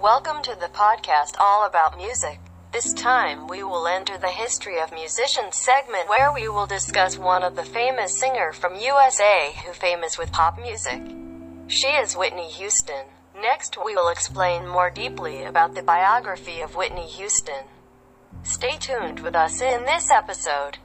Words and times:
Welcome 0.00 0.42
to 0.44 0.56
the 0.58 0.68
podcast 0.72 1.34
all 1.38 1.66
about 1.66 1.98
music. 1.98 2.40
This 2.72 2.94
time 2.94 3.46
we 3.46 3.62
will 3.62 3.86
enter 3.86 4.16
the 4.16 4.28
history 4.28 4.80
of 4.80 4.92
musicians 4.92 5.56
segment 5.56 6.08
where 6.08 6.32
we 6.32 6.48
will 6.48 6.64
discuss 6.64 7.18
one 7.18 7.42
of 7.42 7.54
the 7.54 7.64
famous 7.64 8.18
singer 8.18 8.54
from 8.54 8.80
USA 8.80 9.52
who 9.62 9.74
famous 9.74 10.16
with 10.16 10.32
pop 10.32 10.58
music. 10.58 11.02
She 11.66 11.88
is 11.88 12.16
Whitney 12.16 12.48
Houston. 12.48 13.04
Next 13.42 13.76
we 13.84 13.94
will 13.94 14.08
explain 14.08 14.66
more 14.66 14.88
deeply 14.88 15.44
about 15.44 15.74
the 15.74 15.82
biography 15.82 16.62
of 16.62 16.76
Whitney 16.76 17.06
Houston. 17.06 17.64
Stay 18.42 18.78
tuned 18.78 19.20
with 19.20 19.36
us 19.36 19.60
in 19.60 19.84
this 19.84 20.10
episode. 20.10 20.78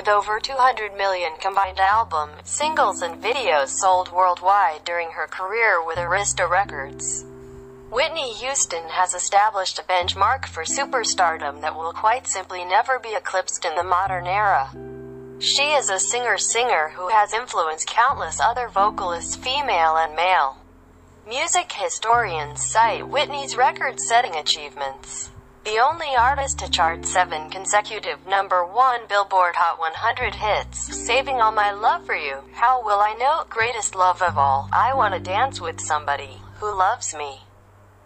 With 0.00 0.08
over 0.08 0.40
200 0.40 0.96
million 0.96 1.32
combined 1.42 1.78
album, 1.78 2.30
singles 2.42 3.02
and 3.02 3.22
videos 3.22 3.68
sold 3.68 4.10
worldwide 4.10 4.82
during 4.82 5.10
her 5.10 5.26
career 5.26 5.84
with 5.84 5.98
Arista 5.98 6.48
Records. 6.48 7.26
Whitney 7.90 8.32
Houston 8.32 8.84
has 8.88 9.12
established 9.12 9.78
a 9.78 9.82
benchmark 9.82 10.46
for 10.46 10.64
superstardom 10.64 11.60
that 11.60 11.76
will 11.76 11.92
quite 11.92 12.26
simply 12.26 12.64
never 12.64 12.98
be 12.98 13.14
eclipsed 13.14 13.66
in 13.66 13.76
the 13.76 13.84
modern 13.84 14.26
era. 14.26 14.70
She 15.38 15.72
is 15.72 15.90
a 15.90 15.98
singer-singer 15.98 16.92
who 16.96 17.08
has 17.08 17.34
influenced 17.34 17.86
countless 17.86 18.40
other 18.40 18.68
vocalists 18.68 19.36
female 19.36 19.98
and 19.98 20.16
male. 20.16 20.56
Music 21.28 21.72
historians 21.72 22.64
cite 22.64 23.06
Whitney's 23.06 23.54
record-setting 23.54 24.34
achievements. 24.34 25.28
The 25.62 25.78
only 25.78 26.16
artist 26.16 26.58
to 26.60 26.70
chart 26.70 27.04
seven 27.04 27.50
consecutive 27.50 28.26
number 28.26 28.64
one 28.64 29.00
Billboard 29.06 29.56
Hot 29.56 29.78
100 29.78 30.34
hits, 30.34 30.78
Saving 30.96 31.42
All 31.42 31.52
My 31.52 31.70
Love 31.70 32.06
for 32.06 32.16
You, 32.16 32.38
How 32.54 32.82
Will 32.82 32.98
I 32.98 33.12
Know, 33.12 33.44
Greatest 33.50 33.94
Love 33.94 34.22
of 34.22 34.38
All, 34.38 34.70
I 34.72 34.94
Wanna 34.94 35.20
Dance 35.20 35.60
with 35.60 35.78
Somebody 35.78 36.40
Who 36.60 36.74
Loves 36.74 37.14
Me. 37.14 37.42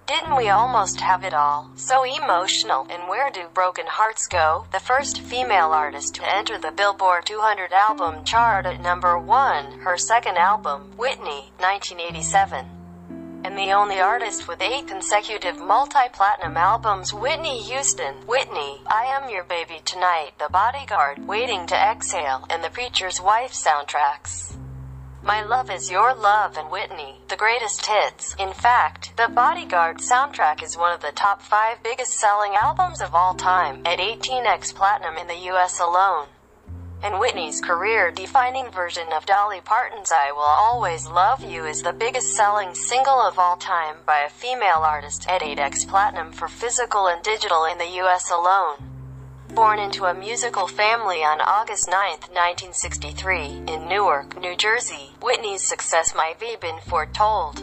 Didn't 0.07 0.37
we 0.37 0.49
almost 0.49 1.01
have 1.01 1.23
it 1.23 1.33
all? 1.33 1.71
So 1.77 2.03
emotional. 2.03 2.89
And 2.91 3.09
where 3.09 3.31
do 3.31 3.47
broken 3.55 3.87
hearts 3.87 4.27
go? 4.27 4.67
The 4.73 4.81
first 4.81 5.21
female 5.21 5.71
artist 5.71 6.17
to 6.17 6.29
enter 6.29 6.59
the 6.59 6.73
Billboard 6.73 7.25
200 7.25 7.73
album 7.73 8.25
chart 8.25 8.67
at 8.67 8.83
number 8.83 9.17
one, 9.17 9.79
her 9.83 9.97
second 9.97 10.39
album, 10.39 10.91
Whitney, 10.97 11.53
1987 11.61 12.74
and 13.45 13.59
the 13.59 13.73
only 13.73 14.01
artist 14.01 14.49
with 14.49 14.63
eight 14.63 14.89
consecutive 14.89 15.59
multi-platinum 15.59 16.57
albums 16.57 17.13
Whitney 17.13 17.61
Houston, 17.61 18.15
Whitney, 18.27 18.81
I 18.87 19.05
Am 19.05 19.29
Your 19.29 19.45
Baby 19.45 19.83
Tonight, 19.85 20.33
The 20.39 20.49
Bodyguard, 20.51 21.29
Waiting 21.29 21.67
to 21.67 21.77
Exhale, 21.77 22.47
and 22.49 22.65
The 22.65 22.71
Preacher's 22.71 23.21
Wife 23.21 23.53
soundtracks. 23.53 24.57
My 25.23 25.45
Love 25.45 25.71
Is 25.71 25.91
Your 25.91 26.15
Love 26.15 26.57
and 26.57 26.71
Whitney, 26.71 27.21
the 27.29 27.37
greatest 27.37 27.85
hits. 27.85 28.35
In 28.39 28.53
fact, 28.55 29.15
The 29.19 29.29
Bodyguard 29.29 29.99
soundtrack 29.99 30.63
is 30.63 30.79
one 30.79 30.95
of 30.95 31.03
the 31.03 31.13
top 31.13 31.43
five 31.43 31.83
biggest 31.83 32.15
selling 32.15 32.55
albums 32.61 33.03
of 33.03 33.15
all 33.15 33.35
time, 33.35 33.83
at 33.85 33.99
18x 33.99 34.75
platinum 34.75 35.19
in 35.19 35.27
the 35.27 35.51
US 35.51 35.81
alone 35.81 36.29
and 37.05 37.21
Whitney's 37.21 37.61
career-defining 37.61 38.71
version 38.71 39.07
of 39.15 39.27
Dolly 39.27 39.61
Parton's 39.63 40.11
I 40.11 40.33
Will 40.33 40.41
Always 40.41 41.07
Love 41.07 41.45
You 41.45 41.67
is 41.67 41.83
the 41.83 41.93
biggest 41.93 42.35
selling 42.35 42.75
single 42.75 43.21
of 43.21 43.39
all 43.39 43.59
time 43.59 43.97
by 44.07 44.21
a 44.21 44.31
female 44.31 44.79
artist 44.79 45.29
at 45.29 45.43
8x 45.43 45.87
Platinum 45.87 46.33
for 46.33 46.49
physical 46.49 47.07
and 47.07 47.23
digital 47.23 47.67
in 47.67 47.77
the 47.77 48.01
US 48.01 48.31
alone. 48.31 48.77
Born 49.51 49.79
into 49.79 50.07
a 50.07 50.15
musical 50.15 50.67
family 50.67 51.23
on 51.23 51.43
August 51.43 51.91
9, 51.91 51.97
1963, 52.33 53.65
in 53.69 53.87
Newark, 53.87 54.41
New 54.41 54.57
Jersey, 54.57 55.11
Whitney's 55.21 55.63
success 55.63 56.15
might 56.17 56.41
be 56.41 56.57
been 56.59 56.81
foretold. 56.89 57.59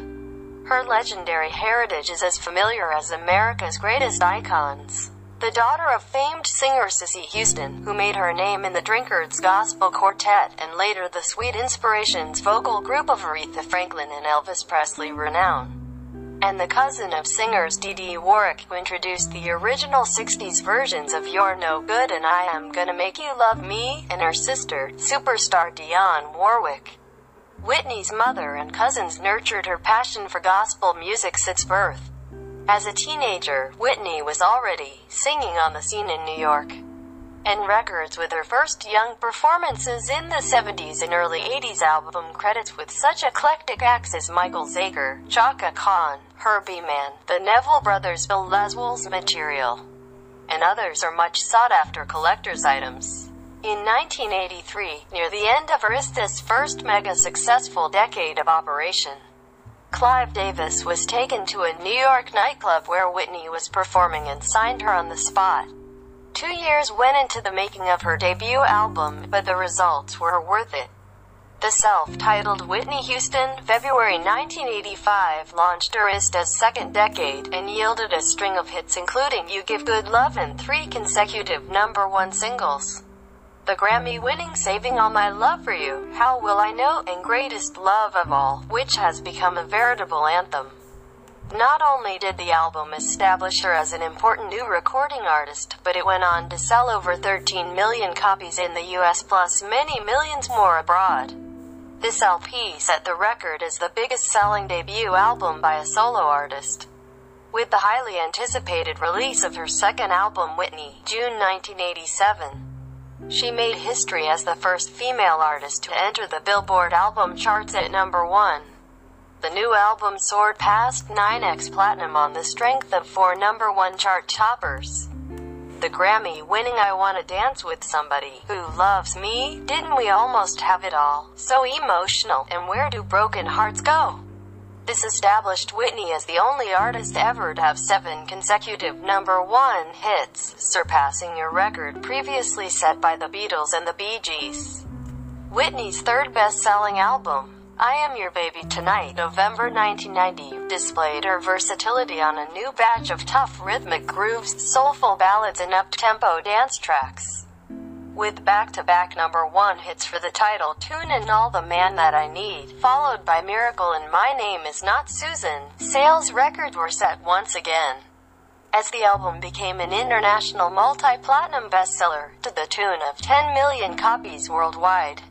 Her 0.67 0.83
legendary 0.83 1.49
heritage 1.49 2.11
is 2.11 2.21
as 2.21 2.37
familiar 2.37 2.93
as 2.93 3.09
America's 3.09 3.79
greatest 3.79 4.21
icons 4.21 5.10
the 5.41 5.49
daughter 5.49 5.89
of 5.89 6.03
famed 6.03 6.45
singer 6.45 6.87
Cissy 6.87 7.21
Houston, 7.21 7.81
who 7.81 7.95
made 7.95 8.15
her 8.15 8.31
name 8.31 8.63
in 8.63 8.73
the 8.73 8.81
Drinkards 8.81 9.41
Gospel 9.41 9.89
Quartet 9.89 10.53
and 10.59 10.77
later 10.77 11.09
the 11.11 11.23
Sweet 11.23 11.55
Inspirations 11.55 12.41
vocal 12.41 12.79
group 12.79 13.09
of 13.09 13.21
Aretha 13.21 13.63
Franklin 13.63 14.09
and 14.11 14.23
Elvis 14.23 14.67
Presley 14.67 15.11
renown. 15.11 16.37
And 16.43 16.59
the 16.59 16.67
cousin 16.67 17.11
of 17.11 17.25
singers 17.25 17.77
Dee 17.77 17.95
Dee 17.95 18.19
Warwick, 18.19 18.65
who 18.69 18.75
introduced 18.75 19.31
the 19.31 19.49
original 19.49 20.03
60s 20.03 20.61
versions 20.61 21.11
of 21.11 21.27
You're 21.27 21.55
No 21.55 21.81
Good 21.81 22.11
and 22.11 22.23
I 22.23 22.43
Am 22.53 22.71
Gonna 22.71 22.93
Make 22.93 23.17
You 23.17 23.35
Love 23.35 23.65
Me, 23.65 24.05
and 24.11 24.21
her 24.21 24.33
sister, 24.33 24.91
superstar 24.97 25.75
Dionne 25.75 26.37
Warwick. 26.37 26.99
Whitney's 27.63 28.13
mother 28.13 28.53
and 28.53 28.71
cousins 28.71 29.19
nurtured 29.19 29.65
her 29.65 29.79
passion 29.79 30.27
for 30.27 30.39
gospel 30.39 30.93
music 30.93 31.35
since 31.39 31.65
birth. 31.65 32.10
As 32.73 32.85
a 32.85 32.93
teenager, 32.93 33.73
Whitney 33.77 34.21
was 34.21 34.41
already 34.41 35.01
singing 35.09 35.57
on 35.57 35.73
the 35.73 35.81
scene 35.81 36.09
in 36.09 36.23
New 36.23 36.39
York 36.39 36.71
and 37.45 37.67
records 37.67 38.17
with 38.17 38.31
her 38.31 38.45
first 38.45 38.89
young 38.89 39.15
performances 39.19 40.09
in 40.09 40.29
the 40.29 40.35
70s 40.35 41.01
and 41.01 41.11
early 41.11 41.41
80s 41.41 41.81
album 41.81 42.31
credits 42.31 42.77
with 42.77 42.89
such 42.89 43.23
eclectic 43.23 43.81
acts 43.81 44.15
as 44.15 44.29
Michael 44.29 44.65
Zager, 44.65 45.19
Chaka 45.27 45.73
Khan, 45.73 46.19
Herbie 46.35 46.79
Mann, 46.79 47.11
the 47.27 47.39
Neville 47.39 47.81
Brothers, 47.83 48.25
Bill 48.25 48.47
Laswell's 48.47 49.09
material, 49.09 49.85
and 50.47 50.63
others 50.63 51.03
are 51.03 51.13
much 51.13 51.43
sought 51.43 51.73
after 51.73 52.05
collector's 52.05 52.63
items. 52.63 53.27
In 53.63 53.83
1983, 53.83 55.07
near 55.11 55.29
the 55.29 55.45
end 55.45 55.69
of 55.71 55.83
Arista's 55.83 56.39
first 56.39 56.85
mega 56.85 57.15
successful 57.15 57.89
decade 57.89 58.39
of 58.39 58.47
operation, 58.47 59.17
Clive 59.91 60.33
Davis 60.33 60.83
was 60.83 61.05
taken 61.05 61.45
to 61.45 61.61
a 61.61 61.83
New 61.83 61.93
York 61.93 62.33
nightclub 62.33 62.87
where 62.87 63.11
Whitney 63.11 63.49
was 63.49 63.69
performing 63.69 64.27
and 64.27 64.43
signed 64.43 64.81
her 64.81 64.93
on 64.93 65.09
the 65.09 65.17
spot. 65.17 65.67
Two 66.33 66.47
years 66.47 66.91
went 66.91 67.17
into 67.17 67.41
the 67.41 67.51
making 67.51 67.89
of 67.89 68.01
her 68.01 68.17
debut 68.17 68.63
album, 68.63 69.27
but 69.29 69.45
the 69.45 69.55
results 69.55 70.19
were 70.19 70.41
worth 70.41 70.73
it. 70.73 70.89
The 71.61 71.69
self-titled 71.69 72.67
Whitney 72.67 73.03
Houston, 73.03 73.49
February 73.63 74.17
1985, 74.17 75.53
launched 75.53 75.93
her 75.93 76.09
Arista's 76.09 76.57
second 76.57 76.93
decade 76.93 77.53
and 77.53 77.69
yielded 77.69 78.13
a 78.13 78.21
string 78.21 78.57
of 78.57 78.69
hits 78.69 78.97
including 78.97 79.49
You 79.49 79.61
Give 79.61 79.85
Good 79.85 80.07
Love 80.07 80.37
and 80.37 80.59
three 80.59 80.87
consecutive 80.87 81.69
number 81.69 82.07
one 82.07 82.31
singles 82.31 83.03
the 83.67 83.75
Grammy-winning 83.75 84.55
Saving 84.55 84.97
All 84.97 85.11
My 85.11 85.29
Love 85.29 85.63
for 85.63 85.73
You, 85.73 86.09
How 86.13 86.41
Will 86.41 86.57
I 86.57 86.71
Know, 86.71 87.03
and 87.07 87.23
Greatest 87.23 87.77
Love 87.77 88.15
of 88.15 88.31
All, 88.31 88.65
which 88.69 88.95
has 88.95 89.21
become 89.21 89.55
a 89.55 89.63
veritable 89.63 90.25
anthem. 90.25 90.67
Not 91.53 91.81
only 91.81 92.17
did 92.17 92.37
the 92.37 92.51
album 92.51 92.93
establish 92.93 93.61
her 93.61 93.73
as 93.73 93.93
an 93.93 94.01
important 94.01 94.49
new 94.49 94.65
recording 94.65 95.21
artist, 95.21 95.75
but 95.83 95.95
it 95.95 96.05
went 96.05 96.23
on 96.23 96.49
to 96.49 96.57
sell 96.57 96.89
over 96.89 97.15
13 97.15 97.75
million 97.75 98.15
copies 98.15 98.57
in 98.57 98.73
the 98.73 98.97
US 98.97 99.21
plus 99.21 99.61
many 99.61 99.99
millions 99.99 100.49
more 100.49 100.79
abroad. 100.79 101.33
This 102.01 102.21
LP 102.21 102.79
set 102.79 103.05
the 103.05 103.15
record 103.15 103.61
as 103.61 103.77
the 103.77 103.91
biggest 103.95 104.25
selling 104.25 104.67
debut 104.67 105.13
album 105.13 105.61
by 105.61 105.75
a 105.75 105.85
solo 105.85 106.21
artist. 106.21 106.87
With 107.53 107.69
the 107.69 107.77
highly 107.77 108.17
anticipated 108.17 108.99
release 108.99 109.43
of 109.43 109.55
her 109.55 109.67
second 109.67 110.11
album 110.11 110.57
Whitney, 110.57 111.01
June 111.05 111.37
1987, 111.37 112.70
she 113.29 113.51
made 113.51 113.75
history 113.75 114.27
as 114.27 114.43
the 114.43 114.55
first 114.55 114.89
female 114.89 115.39
artist 115.39 115.83
to 115.83 115.97
enter 115.97 116.27
the 116.27 116.41
Billboard 116.43 116.93
album 116.93 117.35
charts 117.35 117.73
at 117.75 117.91
number 117.91 118.25
one. 118.25 118.61
The 119.41 119.49
new 119.49 119.73
album 119.73 120.19
soared 120.19 120.59
past 120.59 121.07
9x 121.07 121.71
platinum 121.71 122.15
on 122.15 122.33
the 122.33 122.43
strength 122.43 122.93
of 122.93 123.07
four 123.07 123.35
number 123.35 123.71
one 123.71 123.97
chart 123.97 124.27
toppers. 124.27 125.07
The 125.79 125.89
Grammy 125.89 126.47
winning 126.47 126.75
I 126.75 126.93
Wanna 126.93 127.23
Dance 127.23 127.65
with 127.65 127.83
Somebody 127.83 128.41
Who 128.47 128.77
Loves 128.77 129.15
Me, 129.15 129.59
didn't 129.65 129.95
we 129.97 130.09
almost 130.09 130.61
have 130.61 130.83
it 130.83 130.93
all? 130.93 131.31
So 131.35 131.63
emotional, 131.63 132.45
and 132.51 132.67
where 132.67 132.89
do 132.91 133.01
broken 133.01 133.47
hearts 133.47 133.81
go? 133.81 134.19
This 134.91 135.05
established 135.05 135.73
Whitney 135.73 136.11
as 136.11 136.25
the 136.25 136.37
only 136.37 136.73
artist 136.73 137.15
ever 137.15 137.53
to 137.53 137.61
have 137.61 137.79
seven 137.79 138.25
consecutive 138.25 139.01
number 139.01 139.41
one 139.41 139.85
hits, 139.93 140.53
surpassing 140.57 141.29
a 141.39 141.49
record 141.49 142.03
previously 142.03 142.67
set 142.67 142.99
by 142.99 143.15
the 143.15 143.29
Beatles 143.29 143.71
and 143.73 143.87
the 143.87 143.93
Bee 143.93 144.19
Gees. 144.21 144.85
Whitney's 145.49 146.01
third 146.01 146.33
best-selling 146.33 146.99
album, 146.99 147.55
I 147.79 147.93
Am 147.93 148.17
Your 148.17 148.31
Baby 148.31 148.67
Tonight, 148.67 149.15
November 149.15 149.69
1990, 149.69 150.67
displayed 150.67 151.23
her 151.23 151.39
versatility 151.39 152.19
on 152.19 152.37
a 152.37 152.51
new 152.51 152.73
batch 152.73 153.11
of 153.11 153.25
tough 153.25 153.65
rhythmic 153.65 154.05
grooves, 154.05 154.61
soulful 154.61 155.15
ballads 155.15 155.61
and 155.61 155.73
up-tempo 155.73 156.41
dance 156.41 156.77
tracks 156.77 157.45
with 158.21 158.45
back-to-back 158.45 159.17
number 159.17 159.47
one 159.47 159.79
hits 159.79 160.05
for 160.05 160.19
the 160.19 160.29
title 160.29 160.75
tune 160.75 161.09
and 161.09 161.27
All 161.27 161.49
the 161.49 161.63
Man 161.63 161.95
That 161.95 162.13
I 162.13 162.31
Need, 162.31 162.69
followed 162.73 163.25
by 163.25 163.41
Miracle 163.41 163.93
and 163.93 164.11
My 164.11 164.35
Name 164.37 164.61
Is 164.67 164.83
Not 164.83 165.09
Susan. 165.09 165.63
Sales 165.79 166.31
records 166.31 166.77
were 166.77 166.91
set 166.91 167.25
once 167.25 167.55
again. 167.55 167.95
as 168.71 168.91
the 168.91 169.03
album 169.03 169.39
became 169.39 169.79
an 169.79 169.91
international 169.91 170.69
multi-platinum 170.69 171.67
bestseller 171.71 172.39
to 172.43 172.53
the 172.53 172.67
tune 172.69 172.99
of 173.09 173.17
10 173.17 173.55
million 173.55 173.97
copies 173.97 174.51
worldwide. 174.51 175.23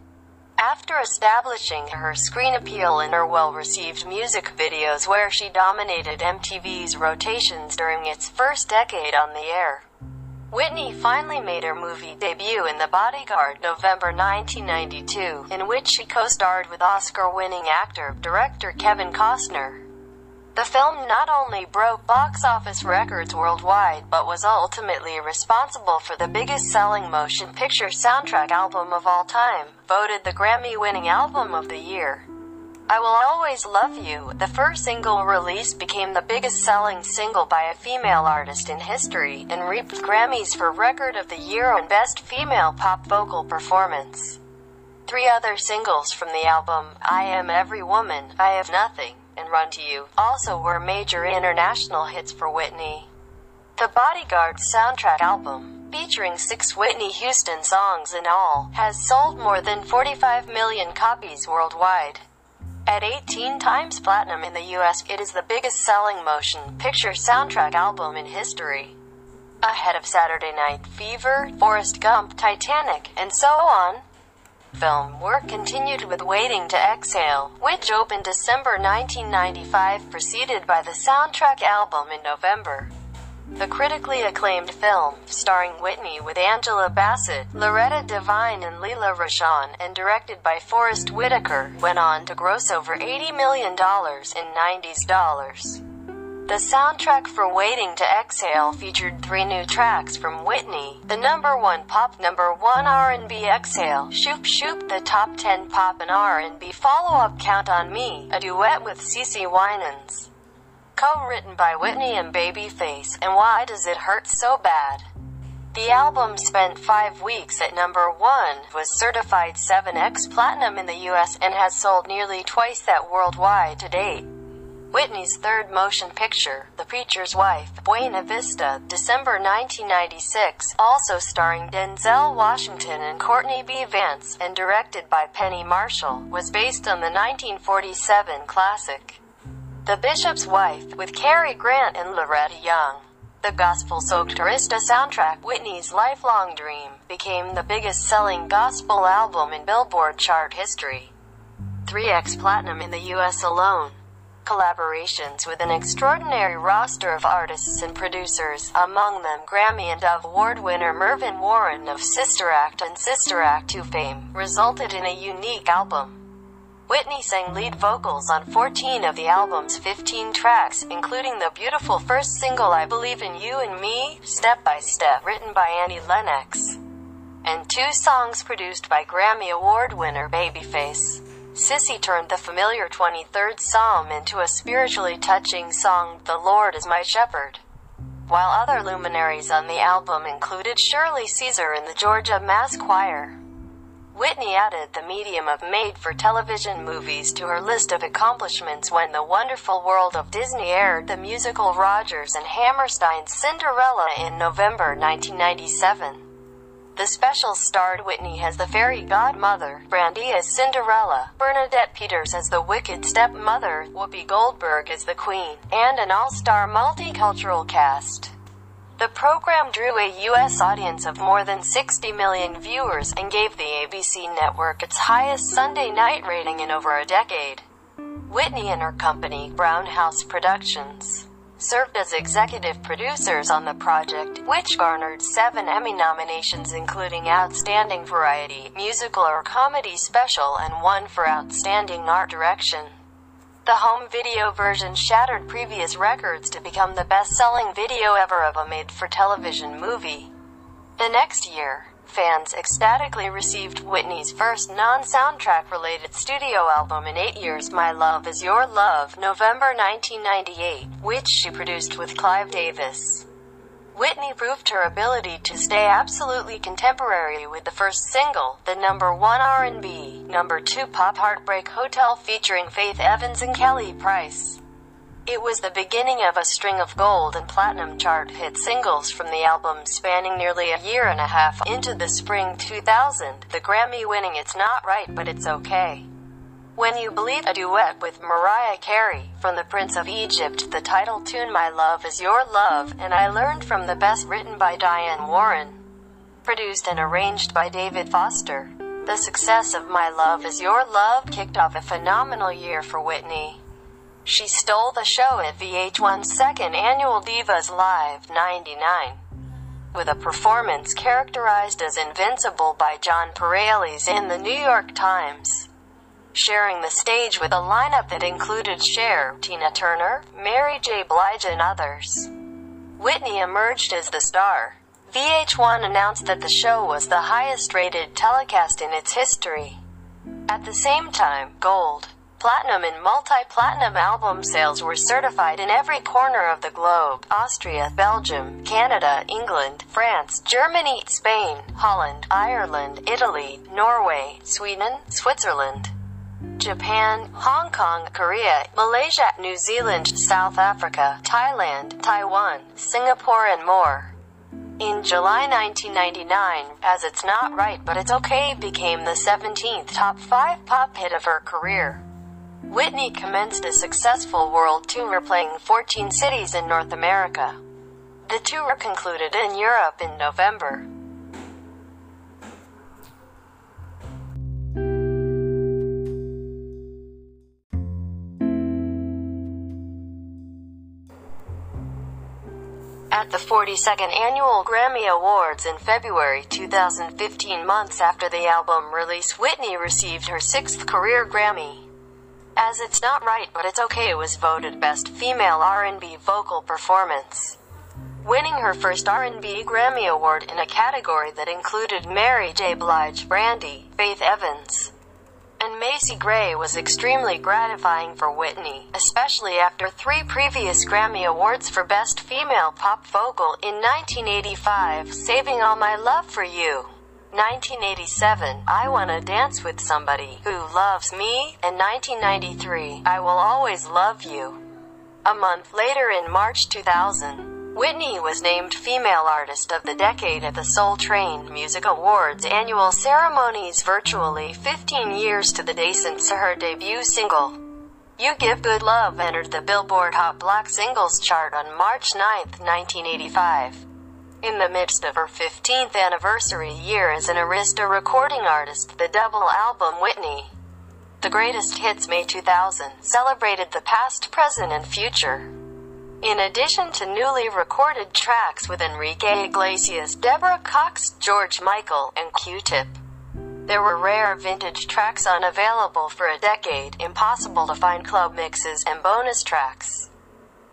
After 0.59 0.99
establishing 0.99 1.87
her 1.93 2.17
screen 2.17 2.57
appeal 2.57 2.99
in 2.99 3.13
her 3.13 3.25
well-received 3.25 4.05
music 4.05 4.51
videos 4.59 5.07
where 5.07 5.31
she 5.31 5.49
dominated 5.49 6.19
MTV's 6.19 6.97
rotations 6.97 7.77
during 7.77 8.07
its 8.07 8.29
first 8.29 8.69
decade 8.69 9.15
on 9.15 9.33
the 9.33 9.47
air, 9.47 9.85
Whitney 10.53 10.93
finally 10.93 11.39
made 11.39 11.63
her 11.63 11.77
movie 11.77 12.17
debut 12.19 12.67
in 12.67 12.77
The 12.79 12.89
Bodyguard 12.91 13.59
November 13.63 14.09
1992, 14.13 15.47
in 15.55 15.69
which 15.69 15.87
she 15.87 16.05
co-starred 16.05 16.69
with 16.69 16.83
Oscar-winning 16.83 17.67
actor-director 17.71 18.73
Kevin 18.77 19.13
Costner. 19.13 19.79
The 20.57 20.65
film 20.65 21.07
not 21.07 21.29
only 21.29 21.67
broke 21.71 22.05
box 22.05 22.43
office 22.45 22.83
records 22.83 23.33
worldwide 23.33 24.11
but 24.11 24.27
was 24.27 24.43
ultimately 24.43 25.21
responsible 25.25 26.01
for 26.01 26.17
the 26.17 26.27
biggest 26.27 26.73
selling 26.73 27.09
motion 27.09 27.55
picture 27.55 27.87
soundtrack 27.87 28.51
album 28.51 28.93
of 28.93 29.07
all 29.07 29.25
time, 29.25 29.67
voted 29.89 30.25
the 30.25 30.33
Grammy-winning 30.33 31.07
album 31.07 31.55
of 31.55 31.69
the 31.69 31.79
year. 31.79 32.25
I 32.93 32.99
Will 32.99 33.07
Always 33.07 33.65
Love 33.65 34.05
You, 34.05 34.33
the 34.37 34.49
first 34.49 34.83
single 34.83 35.23
release 35.23 35.75
became 35.75 36.13
the 36.13 36.27
biggest 36.27 36.65
selling 36.65 37.05
single 37.05 37.47
by 37.47 37.71
a 37.71 37.75
female 37.77 38.25
artist 38.25 38.69
in 38.69 38.81
history 38.81 39.47
and 39.49 39.69
reaped 39.69 39.95
Grammys 40.03 40.57
for 40.57 40.73
Record 40.73 41.15
of 41.15 41.29
the 41.29 41.39
Year 41.39 41.79
and 41.79 41.89
Best 41.89 42.19
Female 42.19 42.73
Pop 42.73 43.07
Vocal 43.07 43.45
Performance. 43.45 44.41
Three 45.07 45.29
other 45.29 45.57
singles 45.57 46.11
from 46.11 46.31
the 46.31 46.45
album, 46.45 46.97
I 47.01 47.23
Am 47.23 47.49
Every 47.49 47.81
Woman, 47.81 48.35
I 48.41 48.55
Have 48.55 48.73
Nothing, 48.73 49.15
and 49.37 49.49
Run 49.49 49.71
to 49.71 49.83
You, 49.83 50.07
also 50.19 50.61
were 50.61 50.81
major 50.81 51.25
international 51.25 52.07
hits 52.07 52.33
for 52.33 52.51
Whitney. 52.51 53.07
The 53.79 53.89
Bodyguard 53.95 54.57
soundtrack 54.57 55.21
album, 55.21 55.87
featuring 55.93 56.37
six 56.39 56.77
Whitney 56.77 57.13
Houston 57.13 57.63
songs 57.63 58.13
in 58.13 58.25
all, 58.27 58.73
has 58.75 59.07
sold 59.07 59.39
more 59.39 59.61
than 59.61 59.85
45 59.85 60.49
million 60.49 60.93
copies 60.93 61.47
worldwide. 61.47 62.19
At 62.91 63.05
18 63.05 63.61
times 63.61 64.01
platinum 64.01 64.43
in 64.43 64.53
the 64.53 64.77
US, 64.77 65.05
it 65.09 65.21
is 65.21 65.31
the 65.31 65.45
biggest 65.47 65.77
selling 65.77 66.25
motion 66.25 66.77
picture 66.79 67.11
soundtrack 67.11 67.73
album 67.73 68.17
in 68.17 68.27
history. 68.27 68.97
Ahead 69.63 69.95
of 69.95 70.05
Saturday 70.05 70.51
Night 70.51 70.85
Fever, 70.89 71.53
Forrest 71.61 72.01
Gump, 72.01 72.37
Titanic, 72.37 73.11
and 73.17 73.33
so 73.33 73.47
on. 73.47 74.01
Film 74.75 75.21
work 75.21 75.47
continued 75.47 76.03
with 76.03 76.21
Waiting 76.21 76.67
to 76.67 76.77
Exhale, 76.77 77.53
which 77.61 77.93
opened 77.93 78.25
December 78.25 78.73
1995, 78.73 80.11
preceded 80.11 80.67
by 80.67 80.83
the 80.83 80.91
soundtrack 80.91 81.63
album 81.63 82.09
in 82.13 82.21
November. 82.25 82.91
The 83.59 83.67
critically 83.67 84.23
acclaimed 84.23 84.71
film, 84.71 85.17
starring 85.27 85.73
Whitney 85.73 86.21
with 86.21 86.39
Angela 86.39 86.89
Bassett, 86.89 87.47
Loretta 87.53 88.05
Devine 88.07 88.63
and 88.63 88.81
Lela 88.81 89.15
Rochon, 89.15 89.75
and 89.81 89.95
directed 89.95 90.43
by 90.43 90.61
Forest 90.61 91.11
Whitaker, 91.11 91.73
went 91.81 91.99
on 91.99 92.25
to 92.27 92.35
gross 92.35 92.71
over 92.71 92.97
$80 92.97 93.37
million 93.37 93.73
in 93.73 93.77
90s 93.77 95.07
dollars. 95.07 95.83
The 96.47 96.57
soundtrack 96.57 97.27
for 97.27 97.53
Waiting 97.53 97.95
to 97.97 98.05
Exhale 98.05 98.73
featured 98.73 99.21
three 99.23 99.45
new 99.45 99.65
tracks 99.67 100.17
from 100.17 100.45
Whitney, 100.45 100.99
the 101.07 101.17
number 101.17 101.57
one 101.57 101.85
pop, 101.85 102.21
number 102.21 102.53
one 102.55 102.87
R&B 102.87 103.47
Exhale, 103.47 104.11
Shoop 104.11 104.45
Shoop, 104.45 104.89
the 104.89 105.01
top 105.01 105.37
10 105.37 105.69
pop 105.69 106.01
and 106.01 106.11
R&B 106.11 106.73
follow-up 106.73 107.39
Count 107.39 107.69
on 107.69 107.93
Me, 107.93 108.29
a 108.33 108.41
duet 108.41 108.85
with 108.85 108.99
CeCe 109.01 109.51
Winans 109.51 110.30
co-written 111.01 111.55
by 111.57 111.75
Whitney 111.75 112.13
and 112.13 112.31
Babyface, 112.31 113.17
and 113.23 113.35
Why 113.35 113.65
Does 113.65 113.87
It 113.87 113.97
Hurt 113.97 114.27
So 114.27 114.61
Bad? 114.63 115.03
The 115.75 115.89
album 115.89 116.37
spent 116.37 116.79
five 116.79 117.23
weeks 117.23 117.63
at 117.63 117.75
number 117.75 118.11
one, 118.11 118.57
was 118.75 118.99
certified 118.99 119.55
7x 119.55 120.31
platinum 120.31 120.77
in 120.77 120.85
the 120.85 121.09
US, 121.11 121.39
and 121.41 121.55
has 121.55 121.75
sold 121.75 122.07
nearly 122.07 122.43
twice 122.43 122.83
that 122.83 123.11
worldwide 123.11 123.79
to 123.79 123.89
date. 123.89 124.27
Whitney's 124.93 125.39
third 125.39 125.71
motion 125.71 126.11
picture, 126.11 126.69
The 126.77 126.85
Preacher's 126.85 127.35
Wife, 127.35 127.83
Buena 127.83 128.23
Vista, 128.23 128.83
December 128.87 129.39
1996, 129.41 130.75
also 130.79 131.19
starring 131.19 131.71
Denzel 131.71 132.37
Washington 132.37 133.01
and 133.01 133.19
Courtney 133.19 133.63
B. 133.67 133.87
Vance, 133.89 134.37
and 134.39 134.55
directed 134.55 135.09
by 135.09 135.29
Penny 135.33 135.65
Marshall, 135.65 136.21
was 136.29 136.51
based 136.51 136.87
on 136.87 137.01
the 137.01 137.09
1947 137.09 138.43
classic. 138.47 139.20
The 139.87 139.97
Bishop's 139.97 140.47
Wife, 140.47 140.95
with 140.95 141.15
Cary 141.15 141.55
Grant 141.55 141.97
and 141.97 142.15
Loretta 142.15 142.55
Young. 142.63 142.97
The 143.43 143.51
gospel-soaked 143.51 144.37
Arista 144.37 144.79
soundtrack, 144.79 145.39
Whitney's 145.43 145.91
lifelong 145.91 146.55
dream, 146.55 146.91
became 147.09 147.55
the 147.55 147.63
biggest-selling 147.63 148.49
gospel 148.49 149.07
album 149.07 149.55
in 149.55 149.65
Billboard 149.65 150.19
chart 150.19 150.53
history. 150.53 151.13
3x 151.87 152.39
platinum 152.39 152.83
in 152.83 152.91
the 152.91 153.15
US 153.15 153.43
alone. 153.43 153.93
Collaborations 154.45 155.47
with 155.47 155.61
an 155.61 155.71
extraordinary 155.71 156.59
roster 156.59 157.15
of 157.15 157.25
artists 157.25 157.81
and 157.81 157.95
producers, 157.95 158.71
among 158.81 159.23
them 159.23 159.41
Grammy 159.47 159.85
and 159.85 160.03
Dove 160.03 160.27
Award 160.27 160.59
winner 160.63 160.93
Mervyn 160.93 161.41
Warren 161.41 161.89
of 161.89 162.03
Sister 162.03 162.51
Act 162.51 162.83
and 162.83 162.99
Sister 162.99 163.41
Act 163.41 163.71
2 163.71 163.85
fame, 163.85 164.31
resulted 164.35 164.93
in 164.93 165.07
a 165.07 165.15
unique 165.15 165.71
album. 165.71 166.20
Whitney 166.91 167.23
sang 167.23 167.55
lead 167.55 167.77
vocals 167.77 168.29
on 168.31 168.47
14 168.47 169.05
of 169.05 169.15
the 169.15 169.29
album's 169.29 169.79
15 169.79 170.33
tracks, 170.33 170.83
including 170.91 171.39
the 171.39 171.53
beautiful 171.55 172.01
first 172.01 172.33
single 172.33 172.73
I 172.73 172.85
Believe 172.85 173.23
in 173.23 173.41
You 173.41 173.61
and 173.61 173.81
Me, 173.81 174.19
Step 174.25 174.65
by 174.65 174.81
Step, 174.81 175.25
written 175.25 175.53
by 175.53 175.69
Annie 175.69 176.01
Lennox, 176.09 176.79
and 177.45 177.69
two 177.69 177.93
songs 177.93 178.43
produced 178.43 178.89
by 178.89 179.05
Grammy 179.05 179.53
Award 179.53 179.93
winner 179.93 180.29
Babyface. 180.29 181.21
CeCe 181.55 182.01
turned 182.01 182.29
the 182.29 182.37
familiar 182.37 182.89
23rd 182.89 183.61
Psalm 183.61 184.11
into 184.11 184.41
a 184.41 184.49
spiritually 184.49 185.17
touching 185.17 185.71
song, 185.71 186.19
The 186.25 186.39
Lord 186.39 186.75
is 186.75 186.89
My 186.89 187.03
Shepherd. 187.03 187.61
While 188.27 188.51
other 188.51 188.83
luminaries 188.83 189.53
on 189.53 189.69
the 189.69 189.79
album 189.79 190.27
included 190.27 190.81
Shirley 190.81 191.29
Caesar 191.29 191.73
and 191.73 191.87
the 191.87 191.97
Georgia 191.97 192.41
Mass 192.41 192.77
Choir. 192.77 193.40
Whitney 194.21 194.55
added 194.55 194.91
the 194.93 195.09
medium 195.09 195.49
of 195.49 195.63
made-for-television 195.63 196.85
movies 196.85 197.33
to 197.33 197.47
her 197.47 197.59
list 197.59 197.91
of 197.91 198.03
accomplishments 198.03 198.93
when 198.93 199.13
The 199.13 199.25
Wonderful 199.25 199.83
World 199.83 200.15
of 200.15 200.31
Disney 200.31 200.73
aired 200.73 201.07
the 201.07 201.17
musical 201.17 201.73
Rodgers 201.73 202.35
and 202.35 202.45
Hammerstein's 202.45 203.33
Cinderella 203.33 204.11
in 204.19 204.37
November 204.37 204.95
1997. 204.95 206.21
The 206.99 207.07
special 207.07 207.55
starred 207.55 208.05
Whitney 208.05 208.41
as 208.43 208.59
the 208.59 208.67
fairy 208.67 209.01
godmother, 209.01 209.85
Brandy 209.89 210.33
as 210.33 210.55
Cinderella, 210.55 211.31
Bernadette 211.39 211.95
Peters 211.95 212.35
as 212.35 212.51
the 212.51 212.61
wicked 212.61 213.07
stepmother, 213.07 213.87
Whoopi 213.91 214.27
Goldberg 214.27 214.91
as 214.91 215.07
the 215.07 215.15
queen, 215.15 215.57
and 215.73 215.99
an 215.99 216.11
all-star 216.11 216.69
multicultural 216.69 217.67
cast. 217.67 218.33
The 219.01 219.09
program 219.09 219.73
drew 219.73 219.97
a 219.97 220.25
U.S. 220.25 220.61
audience 220.61 221.07
of 221.07 221.19
more 221.19 221.43
than 221.43 221.63
60 221.63 222.13
million 222.13 222.61
viewers 222.61 223.15
and 223.17 223.33
gave 223.33 223.57
the 223.57 223.63
ABC 223.63 224.27
network 224.39 224.83
its 224.83 224.99
highest 224.99 225.49
Sunday 225.49 225.91
night 225.91 226.27
rating 226.27 226.61
in 226.61 226.71
over 226.71 226.99
a 226.99 227.07
decade. 227.07 227.63
Whitney 228.29 228.69
and 228.69 228.83
her 228.83 228.93
company, 228.93 229.51
Brown 229.57 229.87
House 229.87 230.23
Productions, 230.23 231.27
served 231.57 231.97
as 231.97 232.13
executive 232.13 232.83
producers 232.83 233.49
on 233.49 233.65
the 233.65 233.73
project, 233.73 234.43
which 234.47 234.77
garnered 234.77 235.23
seven 235.23 235.67
Emmy 235.67 235.95
nominations 235.95 236.75
including 236.75 237.27
Outstanding 237.27 238.05
Variety, 238.05 238.71
Musical 238.77 239.23
or 239.23 239.43
Comedy 239.43 239.97
Special 239.97 240.59
and 240.59 240.83
one 240.83 241.07
for 241.07 241.27
Outstanding 241.27 242.03
Art 242.03 242.29
Direction. 242.29 242.85
The 243.71 243.77
home 243.77 244.09
video 244.11 244.51
version 244.51 244.97
shattered 244.97 245.47
previous 245.47 245.97
records 245.97 246.51
to 246.51 246.61
become 246.61 246.97
the 246.97 247.05
best-selling 247.05 247.73
video 247.73 248.15
ever 248.15 248.43
of 248.43 248.57
a 248.57 248.69
made-for-television 248.69 249.81
movie. 249.81 250.33
The 250.99 251.09
next 251.09 251.49
year, 251.49 251.87
fans 252.05 252.53
ecstatically 252.53 253.31
received 253.31 253.85
Whitney's 253.85 254.33
first 254.33 254.75
non-soundtrack 254.75 255.71
related 255.71 256.15
studio 256.15 256.67
album 256.77 257.07
in 257.07 257.17
eight 257.17 257.41
years 257.41 257.71
My 257.71 257.93
Love 257.93 258.27
Is 258.27 258.43
Your 258.43 258.67
Love, 258.67 259.17
November 259.21 259.73
1998, 259.73 260.89
which 261.01 261.29
she 261.29 261.53
produced 261.53 261.97
with 261.97 262.17
Clive 262.17 262.51
Davis. 262.51 263.25
Whitney 263.95 264.33
proved 264.35 264.71
her 264.71 264.83
ability 264.83 265.39
to 265.45 265.57
stay 265.57 265.87
absolutely 265.87 266.59
contemporary 266.59 267.47
with 267.47 267.63
the 267.63 267.71
first 267.71 268.03
single, 268.07 268.59
the 268.67 268.75
number 268.75 269.15
one 269.15 269.41
R&B, 269.41 270.20
number 270.31 270.61
two 270.61 270.87
pop 270.87 271.17
Heartbreak 271.17 271.69
Hotel 271.69 272.15
featuring 272.15 272.69
Faith 272.69 273.01
Evans 273.01 273.43
and 273.43 273.55
Kelly 273.55 273.93
Price. 273.93 274.61
It 275.27 275.43
was 275.43 275.61
the 275.61 275.73
beginning 275.75 276.21
of 276.23 276.37
a 276.37 276.45
string 276.45 276.77
of 276.77 276.97
gold 276.97 277.35
and 277.37 277.49
platinum 277.49 277.99
chart 277.99 278.31
hit 278.31 278.57
singles 278.57 279.11
from 279.11 279.27
the 279.27 279.43
album 279.43 279.79
spanning 279.85 280.39
nearly 280.39 280.71
a 280.71 280.83
year 280.83 281.05
and 281.05 281.21
a 281.21 281.27
half 281.27 281.61
into 281.67 281.95
the 281.95 282.09
spring 282.09 282.57
2000, 282.57 283.47
the 283.53 283.61
Grammy 283.61 284.09
winning 284.09 284.33
It's 284.35 284.57
Not 284.57 284.87
Right 284.87 285.13
But 285.15 285.29
It's 285.29 285.47
Okay. 285.47 286.07
When 286.77 286.97
You 286.97 287.11
Believe 287.11 287.45
a 287.47 287.53
duet 287.53 288.01
with 288.01 288.23
Mariah 288.23 288.79
Carey 288.81 289.31
from 289.41 289.57
The 289.57 289.65
Prince 289.65 289.97
of 289.97 290.09
Egypt, 290.09 290.71
the 290.71 290.81
title 290.81 291.21
tune 291.21 291.53
My 291.53 291.69
Love 291.69 292.07
Is 292.07 292.21
Your 292.21 292.43
Love, 292.53 292.95
and 292.99 293.13
I 293.13 293.29
Learned 293.29 293.65
from 293.65 293.87
the 293.87 293.97
Best 293.97 294.27
written 294.29 294.57
by 294.59 294.77
Diane 294.77 295.29
Warren. 295.29 295.69
Produced 296.45 296.89
and 296.89 296.99
arranged 296.99 297.53
by 297.53 297.69
David 297.69 298.09
Foster. 298.09 298.71
The 299.07 299.17
success 299.17 299.75
of 299.75 299.89
My 299.89 300.09
Love 300.09 300.45
Is 300.45 300.61
Your 300.61 300.85
Love 300.85 301.31
kicked 301.31 301.57
off 301.57 301.75
a 301.75 301.83
phenomenal 301.83 302.53
year 302.53 302.83
for 302.83 303.01
Whitney. 303.01 303.61
She 304.25 304.47
stole 304.47 304.93
the 304.93 305.05
show 305.05 305.41
at 305.41 305.59
VH1's 305.59 306.37
second 306.37 306.75
annual 306.75 307.21
Divas 307.21 307.71
Live 307.71 308.29
99 308.31 309.19
with 309.95 310.09
a 310.09 310.15
performance 310.15 310.95
characterized 310.95 311.83
as 311.83 311.97
invincible 311.97 312.77
by 312.79 312.97
Jon 313.01 313.31
Pareles 313.35 314.09
in 314.09 314.29
the 314.29 314.39
New 314.39 314.53
York 314.53 314.95
Times. 314.95 315.69
Sharing 316.33 316.81
the 316.81 316.91
stage 316.91 317.41
with 317.41 317.53
a 317.53 317.57
lineup 317.57 318.09
that 318.11 318.23
included 318.23 318.83
Cher, 318.83 319.37
Tina 319.41 319.71
Turner, 319.73 320.23
Mary 320.37 320.79
J. 320.81 321.03
Blige 321.09 321.45
and 321.45 321.61
others. 321.61 322.29
Whitney 322.99 323.41
emerged 323.41 323.93
as 323.93 324.11
the 324.11 324.21
star. 324.21 324.77
VH1 325.13 325.85
announced 325.85 326.27
that 326.27 326.41
the 326.41 326.49
show 326.49 326.85
was 326.85 327.09
the 327.09 327.23
highest 327.23 327.75
rated 327.75 328.15
telecast 328.15 328.81
in 328.81 328.93
its 328.93 329.13
history. 329.15 329.79
At 330.49 330.65
the 330.65 330.75
same 330.75 331.11
time, 331.11 331.51
Gold, 331.59 332.09
Platinum 332.41 332.85
and 332.85 333.03
multi-platinum 333.03 333.99
album 333.99 334.43
sales 334.43 334.83
were 334.83 334.97
certified 334.97 335.61
in 335.61 335.69
every 335.69 336.01
corner 336.01 336.49
of 336.49 336.63
the 336.63 336.71
globe. 336.71 337.27
Austria, 337.31 337.93
Belgium, 337.95 338.65
Canada, 338.65 339.25
England, 339.29 339.85
France, 339.89 340.41
Germany, 340.41 341.03
Spain, 341.07 341.59
Holland, 341.75 342.27
Ireland, 342.31 343.07
Italy, 343.07 343.61
Norway, 343.75 344.39
Sweden, 344.43 345.01
Switzerland. 345.09 345.91
Japan, 346.57 347.29
Hong 347.35 347.71
Kong, 347.71 348.09
Korea, 348.15 348.65
Malaysia, 348.75 349.33
New 349.39 349.59
Zealand, 349.59 350.09
South 350.19 350.57
Africa, 350.57 351.21
Thailand, 351.23 352.01
Taiwan, 352.01 352.61
Singapore 352.75 353.49
and 353.49 353.67
more. 353.67 354.15
In 354.81 355.03
July 355.03 355.47
1999, 355.47 356.65
As 356.83 357.05
It's 357.05 357.23
Not 357.23 357.55
Right 357.55 357.85
But 357.85 357.99
It's 357.99 358.11
Okay 358.11 358.55
became 358.59 359.05
the 359.05 359.11
17th 359.11 359.89
top 359.89 360.19
5 360.19 360.65
pop 360.65 360.97
hit 360.97 361.13
of 361.13 361.23
her 361.27 361.43
career. 361.45 362.03
Whitney 362.63 363.11
commenced 363.11 363.67
a 363.67 363.75
successful 363.75 364.51
world 364.51 364.89
tour 364.89 365.21
playing 365.21 365.51
14 365.61 366.11
cities 366.11 366.55
in 366.55 366.67
North 366.67 366.95
America. 366.95 367.57
The 368.31 368.39
tour 368.43 368.75
concluded 368.77 369.35
in 369.35 369.59
Europe 369.59 370.01
in 370.01 370.17
November. 370.17 370.87
The 383.31 383.37
42nd 383.37 384.13
Annual 384.13 384.65
Grammy 384.65 385.09
Awards 385.09 385.65
in 385.65 385.79
February 385.79 386.43
2015 386.49 387.65
months 387.65 388.01
after 388.01 388.29
the 388.29 388.49
album 388.49 388.93
release 388.93 389.39
Whitney 389.39 389.77
received 389.77 390.27
her 390.27 390.41
sixth 390.41 390.85
career 390.85 391.25
Grammy. 391.25 391.77
As 392.57 392.81
It's 392.81 393.01
Not 393.01 393.25
Right 393.25 393.47
But 393.55 393.67
It's 393.67 393.79
Okay 393.79 394.17
was 394.17 394.35
voted 394.35 394.81
Best 394.81 395.11
Female 395.11 395.61
R&B 395.63 396.17
Vocal 396.27 396.61
Performance. 396.63 397.57
Winning 398.27 398.55
her 398.55 398.75
first 398.75 399.09
R&B 399.09 399.63
Grammy 399.63 400.09
Award 400.09 400.51
in 400.51 400.59
a 400.59 400.67
category 400.67 401.31
that 401.37 401.47
included 401.47 402.07
Mary 402.07 402.53
J. 402.53 402.75
Blige, 402.75 403.29
Brandy, 403.29 403.87
Faith 403.97 404.21
Evans, 404.23 404.91
and 405.61 405.79
Macy 405.79 406.17
Gray 406.17 406.55
was 406.55 406.77
extremely 406.77 407.37
gratifying 407.37 408.15
for 408.15 408.33
Whitney, 408.33 408.87
especially 408.95 409.59
after 409.59 409.89
three 409.89 410.23
previous 410.27 410.85
Grammy 410.87 411.27
Awards 411.27 411.69
for 411.69 411.85
Best 411.85 412.21
Female 412.21 412.73
Pop 412.73 413.07
Vocal 413.07 413.57
in 413.63 413.75
1985, 413.75 415.13
Saving 415.13 415.61
All 415.61 415.77
My 415.77 415.97
Love 415.97 416.27
for 416.27 416.45
You. 416.45 416.87
1987, 417.33 418.63
I 418.67 418.89
Wanna 418.89 419.21
Dance 419.21 419.63
with 419.63 419.79
Somebody 419.79 420.39
Who 420.45 420.51
Loves 420.51 421.13
Me, 421.13 421.57
and 421.63 421.77
1993, 421.79 423.03
I 423.05 423.21
Will 423.21 423.29
Always 423.29 423.87
Love 423.87 424.25
You. 424.25 424.59
A 425.25 425.35
month 425.35 425.73
later 425.75 426.11
in 426.11 426.33
March 426.33 426.69
2000, 426.71 427.50
Whitney 427.81 428.21
was 428.21 428.43
named 428.43 428.75
Female 428.75 429.25
Artist 429.27 429.73
of 429.73 429.83
the 429.85 429.95
Decade 429.95 430.45
at 430.45 430.55
the 430.55 430.65
Soul 430.65 430.99
Train 430.99 431.51
Music 431.51 431.87
Awards 431.87 432.45
annual 432.45 432.93
ceremonies 432.93 433.81
virtually 433.81 434.53
15 434.53 435.13
years 435.13 435.51
to 435.53 435.63
the 435.63 435.73
day 435.73 435.95
since 435.95 436.29
her 436.29 436.55
debut 436.55 437.03
single. 437.03 437.59
You 438.19 438.35
Give 438.39 438.61
Good 438.61 438.83
Love 438.83 439.19
entered 439.19 439.51
the 439.51 439.63
Billboard 439.63 440.13
Hot 440.13 440.39
Black 440.39 440.69
Singles 440.69 441.21
chart 441.21 441.55
on 441.55 441.79
March 441.79 442.15
9, 442.15 442.23
1985. 442.61 443.87
In 444.43 444.59
the 444.59 444.69
midst 444.69 445.03
of 445.03 445.15
her 445.17 445.27
15th 445.27 445.97
anniversary 445.97 446.75
year 446.75 447.11
as 447.11 447.31
an 447.31 447.37
Arista 447.37 447.89
recording 447.91 448.43
artist, 448.43 448.99
the 448.99 449.09
double 449.09 449.49
album 449.49 449.95
Whitney, 450.03 450.51
The 451.23 451.31
Greatest 451.31 451.79
Hits 451.79 452.07
May 452.07 452.25
2000, 452.25 452.91
celebrated 453.01 453.69
the 453.73 453.81
past, 453.81 454.31
present, 454.31 454.71
and 454.71 454.87
future. 454.87 455.60
In 456.23 456.39
addition 456.39 456.93
to 456.93 457.07
newly 457.07 457.49
recorded 457.49 458.13
tracks 458.13 458.69
with 458.69 458.83
Enrique 458.83 459.47
Iglesias, 459.47 460.15
Deborah 460.15 460.61
Cox, 460.63 461.15
George 461.19 461.63
Michael, 461.63 462.13
and 462.15 462.31
Q-Tip, 462.35 462.89
there 463.65 463.83
were 463.83 463.97
rare 463.97 464.35
vintage 464.35 464.87
tracks 464.87 465.27
unavailable 465.27 466.11
for 466.11 466.29
a 466.29 466.39
decade, 466.39 466.97
impossible 467.01 467.67
to 467.69 467.75
find 467.75 468.05
club 468.05 468.35
mixes, 468.35 468.85
and 468.87 469.03
bonus 469.03 469.43
tracks. 469.43 470.11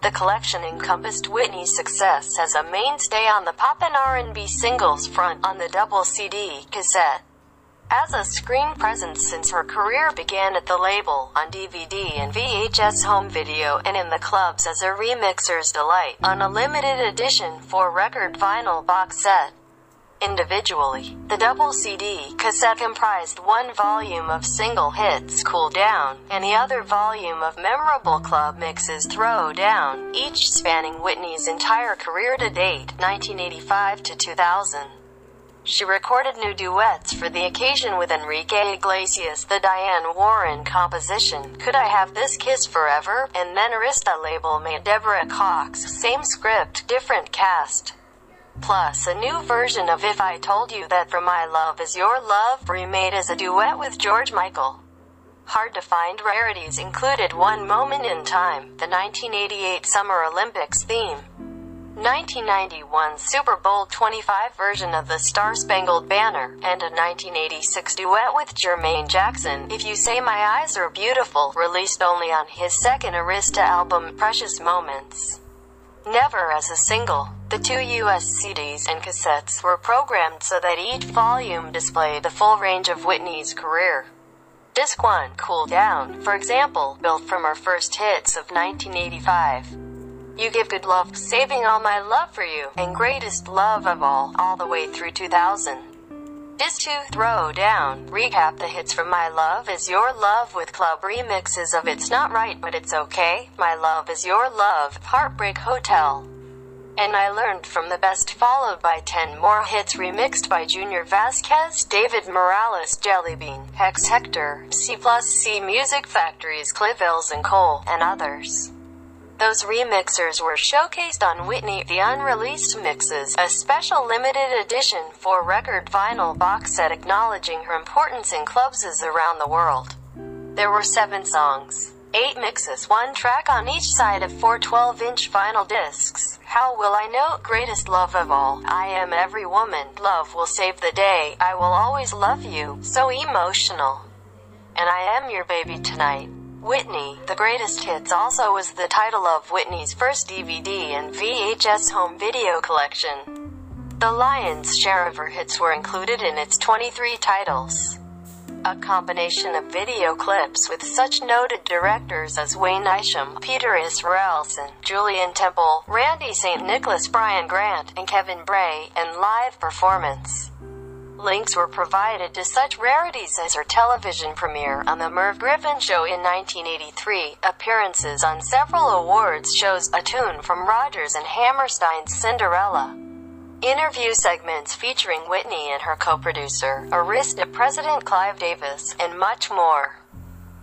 The 0.04 0.12
collection 0.12 0.66
encompassed 0.66 1.30
Whitney's 1.30 1.74
success 1.74 2.38
as 2.38 2.54
a 2.54 2.64
mainstay 2.64 3.28
on 3.28 3.46
the 3.46 3.54
pop 3.54 3.82
and 3.82 3.96
R&B 3.96 4.48
singles 4.48 5.08
front 5.08 5.46
on 5.46 5.60
the 5.60 5.70
double 5.70 6.04
CD 6.04 6.66
cassette. 6.72 7.22
As 7.90 8.14
a 8.14 8.26
screen 8.26 8.76
presence 8.76 9.26
since 9.26 9.52
her 9.52 9.64
career 9.64 10.12
began 10.12 10.58
at 10.58 10.66
the 10.66 10.78
label, 10.78 11.32
on 11.38 11.50
DVD 11.50 12.18
and 12.18 12.34
VHS 12.34 13.06
home 13.06 13.30
video, 13.30 13.78
and 13.86 13.96
in 13.96 14.10
the 14.10 14.20
clubs 14.20 14.68
as 14.68 14.82
a 14.82 14.88
remixer's 14.88 15.72
delight, 15.72 16.18
on 16.22 16.42
a 16.42 16.50
limited 16.50 17.00
edition 17.00 17.62
4 17.62 17.90
record 17.90 18.34
vinyl 18.34 18.86
box 18.86 19.22
set. 19.22 19.54
Individually, 20.22 21.16
the 21.30 21.38
double 21.38 21.72
CD 21.72 22.34
cassette 22.38 22.78
comprised 22.78 23.40
one 23.40 23.74
volume 23.74 24.30
of 24.30 24.46
single 24.46 24.92
hits 24.92 25.42
Cool 25.44 25.70
Down, 25.70 26.18
and 26.30 26.44
the 26.44 26.56
other 26.56 26.82
volume 26.82 27.42
of 27.42 27.56
memorable 27.56 28.20
club 28.20 28.58
mixes 28.58 29.06
Throw 29.06 29.54
Down, 29.54 30.14
each 30.14 30.52
spanning 30.52 30.96
Whitney's 30.96 31.48
entire 31.48 31.96
career 31.96 32.36
to 32.36 32.50
date, 32.50 32.92
1985 33.00 34.04
to 34.04 34.16
2000. 34.18 34.88
She 35.70 35.84
recorded 35.84 36.38
new 36.38 36.54
duets 36.54 37.12
for 37.12 37.28
the 37.28 37.44
occasion 37.44 37.98
with 37.98 38.10
Enrique 38.10 38.76
Iglesias, 38.76 39.44
the 39.44 39.60
Diane 39.60 40.16
Warren 40.16 40.64
composition, 40.64 41.58
Could 41.58 41.76
I 41.76 41.90
Have 41.90 42.14
This 42.14 42.38
Kiss 42.38 42.66
Forever, 42.66 43.28
and 43.36 43.56
then 43.58 43.72
Arista 43.74 44.24
label 44.24 44.62
made 44.62 44.86
Deborah 44.86 45.26
Cox, 45.26 45.92
same 46.00 46.24
script, 46.24 46.88
different 46.88 47.34
cast. 47.34 47.96
Plus, 48.62 49.08
a 49.08 49.16
new 49.16 49.42
version 49.42 49.90
of 49.90 50.06
If 50.06 50.22
I 50.22 50.38
Told 50.38 50.72
You 50.72 50.88
That 50.88 51.12
For 51.12 51.20
My 51.20 51.46
Love 51.46 51.82
Is 51.82 51.98
Your 51.98 52.18
Love, 52.22 52.70
remade 52.70 53.14
as 53.14 53.30
a 53.30 53.36
duet 53.36 53.78
with 53.78 53.98
George 53.98 54.32
Michael. 54.32 54.80
Hard 55.44 55.74
to 55.74 55.82
find 55.82 56.22
rarities 56.26 56.80
included 56.80 57.34
One 57.34 57.68
Moment 57.68 58.06
in 58.06 58.24
Time, 58.24 58.78
the 58.78 58.88
1988 58.88 59.86
Summer 59.86 60.24
Olympics 60.24 60.84
theme. 60.84 61.18
1991 61.98 63.18
Super 63.18 63.56
Bowl 63.56 63.88
25 63.88 64.56
version 64.56 64.94
of 64.94 65.08
the 65.08 65.18
Star 65.18 65.56
Spangled 65.56 66.08
Banner, 66.08 66.54
and 66.62 66.84
a 66.84 66.94
1986 66.94 67.96
duet 67.96 68.36
with 68.36 68.54
Jermaine 68.54 69.10
Jackson, 69.10 69.72
If 69.72 69.84
You 69.84 69.96
Say 69.96 70.20
My 70.20 70.62
Eyes 70.62 70.78
Are 70.78 70.92
Beautiful, 70.92 71.54
released 71.56 72.04
only 72.04 72.28
on 72.28 72.46
his 72.50 72.80
second 72.80 73.16
Arista 73.16 73.64
album, 73.64 74.16
Precious 74.16 74.60
Moments. 74.60 75.40
Never 76.06 76.52
as 76.52 76.70
a 76.70 76.76
single. 76.76 77.30
The 77.50 77.58
two 77.58 77.80
US 77.80 78.44
CDs 78.44 78.88
and 78.88 79.02
cassettes 79.02 79.64
were 79.64 79.76
programmed 79.76 80.44
so 80.44 80.60
that 80.62 80.78
each 80.78 81.06
volume 81.06 81.72
displayed 81.72 82.22
the 82.22 82.30
full 82.30 82.58
range 82.58 82.90
of 82.90 83.06
Whitney's 83.06 83.56
career. 83.56 84.06
Disc 84.76 85.02
1, 85.02 85.32
Cool 85.38 85.66
Down, 85.66 86.22
for 86.22 86.36
example, 86.36 87.00
built 87.02 87.24
from 87.24 87.42
her 87.42 87.56
first 87.56 87.96
hits 87.96 88.38
of 88.38 88.52
1985. 88.52 89.87
You 90.38 90.52
Give 90.52 90.70
Good 90.70 90.86
Love, 90.86 91.18
Saving 91.18 91.66
All 91.66 91.80
My 91.80 92.00
Love 92.00 92.32
for 92.32 92.44
You, 92.44 92.68
and 92.78 92.96
Greatest 92.96 93.48
Love 93.48 93.88
of 93.88 94.04
All, 94.04 94.36
all 94.38 94.56
the 94.56 94.68
way 94.68 94.86
through 94.86 95.10
2000. 95.10 95.80
Disc 96.60 96.82
2, 96.82 96.92
Throw 97.12 97.52
Down, 97.52 98.08
recap 98.10 98.60
the 98.60 98.68
hits 98.68 98.94
from 98.94 99.10
My 99.10 99.30
Love 99.30 99.68
Is 99.68 99.90
Your 99.90 100.14
Love 100.14 100.54
with 100.54 100.74
club 100.74 101.02
remixes 101.02 101.74
of 101.74 101.88
It's 101.88 102.12
Not 102.12 102.32
Right 102.32 102.62
But 102.62 102.76
It's 102.76 102.94
Okay, 102.94 103.50
My 103.58 103.74
Love 103.74 104.12
Is 104.12 104.28
Your 104.28 104.48
Love, 104.52 104.98
Heartbreak 104.98 105.58
Hotel, 105.58 106.28
and 107.00 107.16
I 107.16 107.32
Learned 107.32 107.66
from 107.66 107.90
the 107.90 107.98
Best 107.98 108.32
followed 108.34 108.80
by 108.80 109.02
10 109.06 109.40
more 109.40 109.64
hits 109.64 109.96
remixed 109.96 110.50
by 110.50 110.66
Junior 110.66 111.04
Vasquez, 111.04 111.84
David 111.84 112.28
Morales, 112.28 112.96
Jellybean, 112.98 113.74
Hex 113.74 114.08
Hector, 114.08 114.68
C 114.70 114.98
plus 114.98 115.26
C 115.26 115.60
Music 115.60 116.06
Factories, 116.06 116.72
Clivillés 116.72 117.32
and 117.32 117.44
Cole, 117.44 117.84
and 117.88 118.04
others. 118.04 118.72
Those 119.40 119.64
remixers 119.64 120.42
were 120.42 120.56
showcased 120.56 121.22
on 121.22 121.46
Whitney 121.46 121.84
The 121.88 122.00
Unreleased 122.00 122.76
Mixes, 122.82 123.36
a 123.38 123.48
special 123.48 124.08
limited 124.08 124.60
edition 124.60 125.04
for 125.14 125.44
record 125.44 125.86
vinyl 125.86 126.36
box 126.36 126.76
set 126.76 126.92
acknowledging 126.92 127.60
her 127.66 127.76
importance 127.76 128.34
in 128.34 128.46
clubs 128.46 128.84
around 129.04 129.40
the 129.40 129.48
world. 129.48 129.96
There 130.56 130.72
were 130.72 130.82
seven 130.82 131.24
songs, 131.24 131.92
eight 132.16 132.38
mixes, 132.38 132.90
one 132.90 133.14
track 133.14 133.46
on 133.48 133.70
each 133.70 133.88
side 133.88 134.24
of 134.24 134.34
four 134.34 134.58
12-inch 134.58 135.32
vinyl 135.32 135.68
discs. 135.68 136.40
How 136.44 136.76
will 136.76 136.94
I 136.94 137.08
know? 137.08 137.38
Greatest 137.44 137.88
love 137.88 138.16
of 138.16 138.32
all. 138.32 138.64
I 138.66 138.88
am 138.88 139.14
every 139.14 139.46
woman. 139.46 139.86
Love 140.02 140.34
will 140.34 140.48
save 140.48 140.82
the 140.82 140.92
day. 140.96 141.36
I 141.40 141.54
will 141.54 141.62
always 141.62 142.12
love 142.12 142.44
you. 142.44 142.80
So 142.82 143.10
emotional. 143.10 144.02
And 144.76 144.90
I 144.90 145.20
am 145.22 145.30
your 145.30 145.46
baby 145.46 145.78
tonight. 145.78 146.30
Whitney, 146.68 147.18
The 147.28 147.36
Greatest 147.36 147.86
Hits 147.86 148.12
also 148.12 148.52
was 148.52 148.72
the 148.72 148.90
title 148.90 149.26
of 149.26 149.50
Whitney's 149.50 149.94
first 149.94 150.28
DVD 150.28 150.68
and 150.68 151.16
VHS 151.16 151.92
home 151.92 152.20
video 152.20 152.60
collection. 152.60 153.56
The 154.00 154.12
lion's 154.12 154.78
share 154.78 155.08
of 155.08 155.16
her 155.16 155.28
hits 155.28 155.62
were 155.62 155.72
included 155.72 156.22
in 156.22 156.38
its 156.38 156.58
23 156.58 157.16
titles. 157.22 157.98
A 158.66 158.76
combination 158.76 159.56
of 159.56 159.72
video 159.72 160.14
clips 160.14 160.70
with 160.70 160.84
such 160.84 161.22
noted 161.22 161.64
directors 161.64 162.38
as 162.38 162.58
Wayne 162.58 162.86
Isham, 162.86 163.38
Peter 163.40 163.80
Israelson, 163.82 164.70
Julian 164.84 165.32
Temple, 165.34 165.86
Randee 165.88 166.34
St. 166.34 166.66
Nicholas, 166.68 167.08
Brian 167.08 167.48
Grant, 167.48 167.94
and 167.96 168.06
Kevin 168.06 168.44
Bray, 168.46 168.90
and 168.98 169.18
live 169.22 169.58
performance. 169.62 170.52
Links 171.18 171.56
were 171.56 171.68
provided 171.68 172.36
to 172.36 172.46
such 172.46 172.78
rarities 172.78 173.40
as 173.44 173.56
her 173.56 173.64
television 173.64 174.36
premiere 174.36 174.84
on 174.86 175.00
The 175.00 175.10
Merv 175.10 175.40
Griffin 175.40 175.80
Show 175.80 176.06
in 176.06 176.22
1983, 176.22 177.38
appearances 177.42 178.24
on 178.24 178.40
several 178.40 178.90
awards 178.90 179.56
shows, 179.56 179.90
a 179.96 180.02
tune 180.04 180.44
from 180.44 180.68
Rodgers 180.68 181.16
and 181.16 181.26
Hammerstein's 181.26 182.14
Cinderella. 182.14 182.96
Interview 183.64 184.14
segments 184.14 184.76
featuring 184.76 185.22
Whitney 185.22 185.72
and 185.72 185.82
her 185.82 185.96
co-producer, 185.96 186.88
Arista 186.92 187.52
President 187.52 188.06
Clive 188.06 188.38
Davis, 188.38 188.96
and 189.00 189.18
much 189.18 189.50
more. 189.50 189.96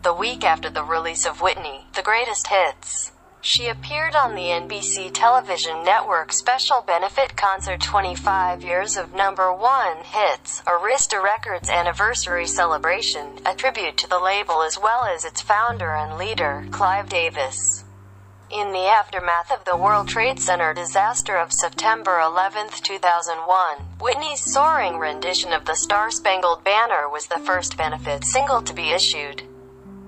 The 0.05 0.15
week 0.15 0.45
after 0.45 0.71
the 0.71 0.85
release 0.85 1.27
of 1.27 1.41
Whitney, 1.41 1.89
The 1.97 2.03
Greatest 2.03 2.47
Hits, 2.47 3.11
she 3.45 3.69
appeared 3.69 4.17
on 4.17 4.35
the 4.35 4.49
NBC 4.49 5.11
television 5.13 5.85
network 5.85 6.33
special 6.33 6.83
benefit 6.87 7.37
concert 7.37 7.79
25 7.83 8.65
Years 8.65 8.97
of 8.97 9.13
Number 9.13 9.53
One 9.53 9.99
Hits, 9.99 10.63
Arista 10.63 11.23
Records 11.23 11.69
Anniversary 11.69 12.47
Celebration, 12.47 13.39
a 13.45 13.55
tribute 13.55 13.99
to 13.99 14.09
the 14.09 14.19
label 14.19 14.63
as 14.63 14.79
well 14.79 15.05
as 15.05 15.27
its 15.27 15.43
founder 15.43 15.95
and 15.95 16.17
leader, 16.17 16.67
Clive 16.71 17.11
Davis. 17.11 17.85
In 18.51 18.73
the 18.73 18.87
aftermath 18.87 19.51
of 19.51 19.67
the 19.67 19.77
World 19.77 20.09
Trade 20.09 20.41
Center 20.41 20.73
disaster 20.73 21.37
of 21.37 21.53
September 21.53 22.21
11, 22.21 22.69
2001, 22.83 23.77
Whitney's 24.01 24.41
soaring 24.41 24.97
rendition 24.97 25.53
of 25.53 25.67
the 25.67 25.77
Star 25.77 26.11
Spangled 26.11 26.65
Banner 26.65 27.11
was 27.11 27.27
the 27.27 27.41
first 27.41 27.77
benefit 27.77 28.25
single 28.25 28.63
to 28.63 28.73
be 28.73 28.93
issued. 28.93 29.43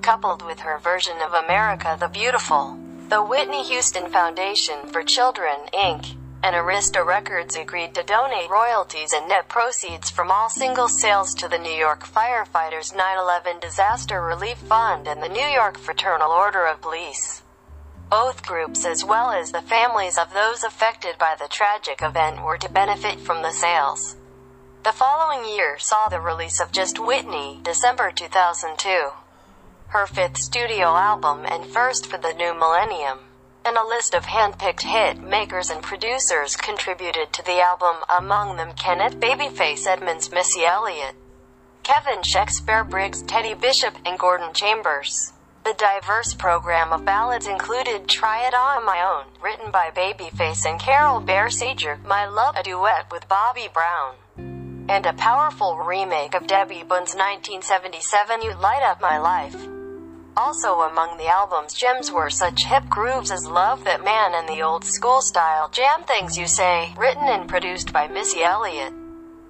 Coupled 0.01 0.43
with 0.43 0.61
her 0.61 0.79
version 0.79 1.17
of 1.21 1.35
America 1.35 1.99
the 2.01 2.09
Beautiful, 2.09 2.79
the 3.09 3.23
Whitney 3.23 3.63
Houston 3.63 4.11
Foundation 4.11 4.89
for 4.89 5.05
Children, 5.05 5.57
Inc., 5.73 6.17
and 6.43 6.57
Arista 6.57 7.07
Records 7.07 7.55
agreed 7.57 7.95
to 7.95 8.03
donate 8.03 8.51
royalties 8.51 9.13
and 9.13 9.29
net 9.29 9.49
proceeds 9.49 10.11
from 10.11 10.33
all 10.33 10.49
single 10.49 10.89
sales 10.89 11.33
to 11.35 11.47
the 11.47 11.59
New 11.59 11.73
York 11.73 12.05
Firefighters 12.05 12.93
9-11 12.93 13.61
Disaster 13.61 14.21
Relief 14.21 14.59
Fund 14.59 15.07
and 15.07 15.23
the 15.23 15.29
New 15.29 15.47
York 15.47 15.79
Fraternal 15.79 16.33
Order 16.33 16.67
of 16.67 16.83
Police. 16.83 17.43
Both 18.11 18.45
groups 18.45 18.85
as 18.85 19.05
well 19.05 19.31
as 19.31 19.53
the 19.53 19.63
families 19.63 20.19
of 20.19 20.35
those 20.35 20.65
affected 20.65 21.17
by 21.17 21.37
the 21.39 21.49
tragic 21.49 22.03
event 22.03 22.43
were 22.43 22.59
to 22.59 22.73
benefit 22.73 23.21
from 23.21 23.43
the 23.43 23.53
sales. 23.53 24.17
The 24.83 24.93
following 24.93 25.49
year 25.49 25.79
saw 25.79 26.09
the 26.09 26.21
release 26.21 26.61
of 26.61 26.73
Just 26.73 26.99
Whitney, 26.99 27.61
December 27.63 28.11
2002 28.11 29.11
her 29.89 30.07
fifth 30.07 30.39
studio 30.39 30.97
album 30.97 31.47
and 31.47 31.65
first 31.65 32.07
for 32.07 32.19
the 32.19 32.33
new 32.35 32.55
millennium. 32.55 33.19
And 33.65 33.77
a 33.77 33.87
list 33.87 34.15
of 34.15 34.25
hand-picked 34.25 34.83
hit 34.83 35.21
makers 35.21 35.71
and 35.71 35.83
producers 35.83 36.55
contributed 36.55 37.33
to 37.33 37.45
the 37.45 37.61
album, 37.61 37.97
among 38.17 38.57
them 38.57 38.73
Kenneth 38.75 39.19
Babyface 39.19 39.87
Edmonds 39.87 40.31
Missy 40.31 40.65
Elliott, 40.65 41.17
Kevin 41.83 42.23
Shakespeare 42.23 42.85
Briggs, 42.85 43.23
Teddy 43.23 43.55
Bishop, 43.55 43.95
and 44.05 44.19
Gordon 44.19 44.53
Chambers. 44.53 45.33
The 45.65 45.75
diverse 45.75 46.35
program 46.35 46.93
of 46.93 47.05
ballads 47.05 47.49
included 47.49 48.09
Try 48.09 48.47
It 48.47 48.55
On 48.55 48.85
My 48.87 49.03
Own, 49.03 49.33
written 49.43 49.73
by 49.73 49.91
Babyface 49.91 50.65
and 50.65 50.79
Carole 50.79 51.21
Bayer 51.21 51.51
Sager, 51.51 51.99
My 52.05 52.27
Love, 52.27 52.55
a 52.57 52.63
duet 52.63 53.11
with 53.11 53.29
Bobby 53.29 53.69
Brown, 53.75 54.15
and 54.89 55.07
a 55.07 55.13
powerful 55.15 55.77
remake 55.79 56.35
of 56.35 56.47
Debby 56.47 56.85
Boone's 56.85 57.15
1977 57.17 58.43
You 58.43 58.55
Light 58.55 58.83
Up 58.85 59.01
My 59.01 59.19
Life. 59.19 59.76
Also 60.39 60.83
among 60.83 61.17
the 61.17 61.29
album's 61.29 61.73
gems 61.73 62.13
were 62.13 62.29
such 62.29 62.67
hip 62.67 62.87
grooves 62.91 63.31
as 63.31 63.47
Love 63.47 63.85
That 63.85 64.05
Man 64.05 64.35
and 64.35 64.47
the 64.47 64.61
old 64.61 64.85
school 64.85 65.23
style 65.23 65.71
Jam 65.71 66.03
Things 66.05 66.37
You 66.37 66.47
Say, 66.47 66.93
written 66.99 67.27
and 67.27 67.49
produced 67.49 67.91
by 67.91 68.07
Missy 68.07 68.43
Elliott. 68.43 68.93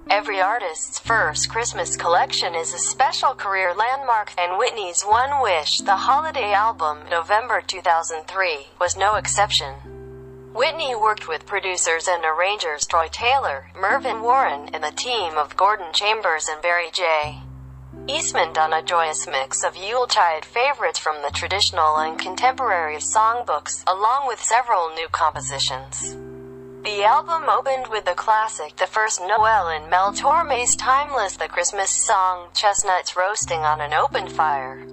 Every 0.09 0.39
artist's 0.39 0.97
first 0.97 1.49
Christmas 1.49 1.97
collection 1.97 2.55
is 2.55 2.73
a 2.73 2.79
special 2.79 3.33
career 3.33 3.73
landmark, 3.73 4.31
and 4.37 4.57
Whitney's 4.57 5.03
One 5.03 5.41
Wish, 5.41 5.79
the 5.79 5.97
holiday 5.97 6.53
album, 6.53 6.99
November 7.11 7.61
2003, 7.67 8.67
was 8.79 8.95
no 8.95 9.15
exception. 9.15 9.73
Whitney 10.53 10.95
worked 10.95 11.27
with 11.27 11.45
producers 11.45 12.07
and 12.07 12.23
arrangers 12.23 12.87
Troy 12.87 13.09
Taylor, 13.11 13.67
Mervyn 13.77 14.21
Warren, 14.21 14.69
and 14.73 14.85
the 14.85 14.91
team 14.91 15.37
of 15.37 15.57
Gordon 15.57 15.91
Chambers 15.91 16.47
and 16.47 16.61
Barry 16.61 16.89
J. 16.93 17.41
Eastman 18.09 18.53
done 18.53 18.71
a 18.71 18.81
joyous 18.81 19.27
mix 19.27 19.65
of 19.65 19.75
Yuletide 19.75 20.45
favorites 20.45 20.97
from 20.97 21.21
the 21.21 21.31
traditional 21.31 21.97
and 21.97 22.17
contemporary 22.17 22.95
songbooks, 22.95 23.83
along 23.85 24.27
with 24.27 24.41
several 24.41 24.89
new 24.95 25.09
compositions. 25.11 26.15
The 26.85 27.03
album 27.03 27.49
opened 27.49 27.87
with 27.91 28.05
the 28.05 28.13
classic 28.13 28.77
The 28.77 28.87
First 28.87 29.19
Noel 29.19 29.67
in 29.67 29.89
Mel 29.89 30.13
Torme's 30.13 30.77
timeless 30.77 31.35
The 31.35 31.49
Christmas 31.49 31.89
song, 31.89 32.47
Chestnuts 32.53 33.17
Roasting 33.17 33.59
on 33.59 33.81
an 33.81 33.93
Open 33.93 34.29
Fire. 34.29 34.87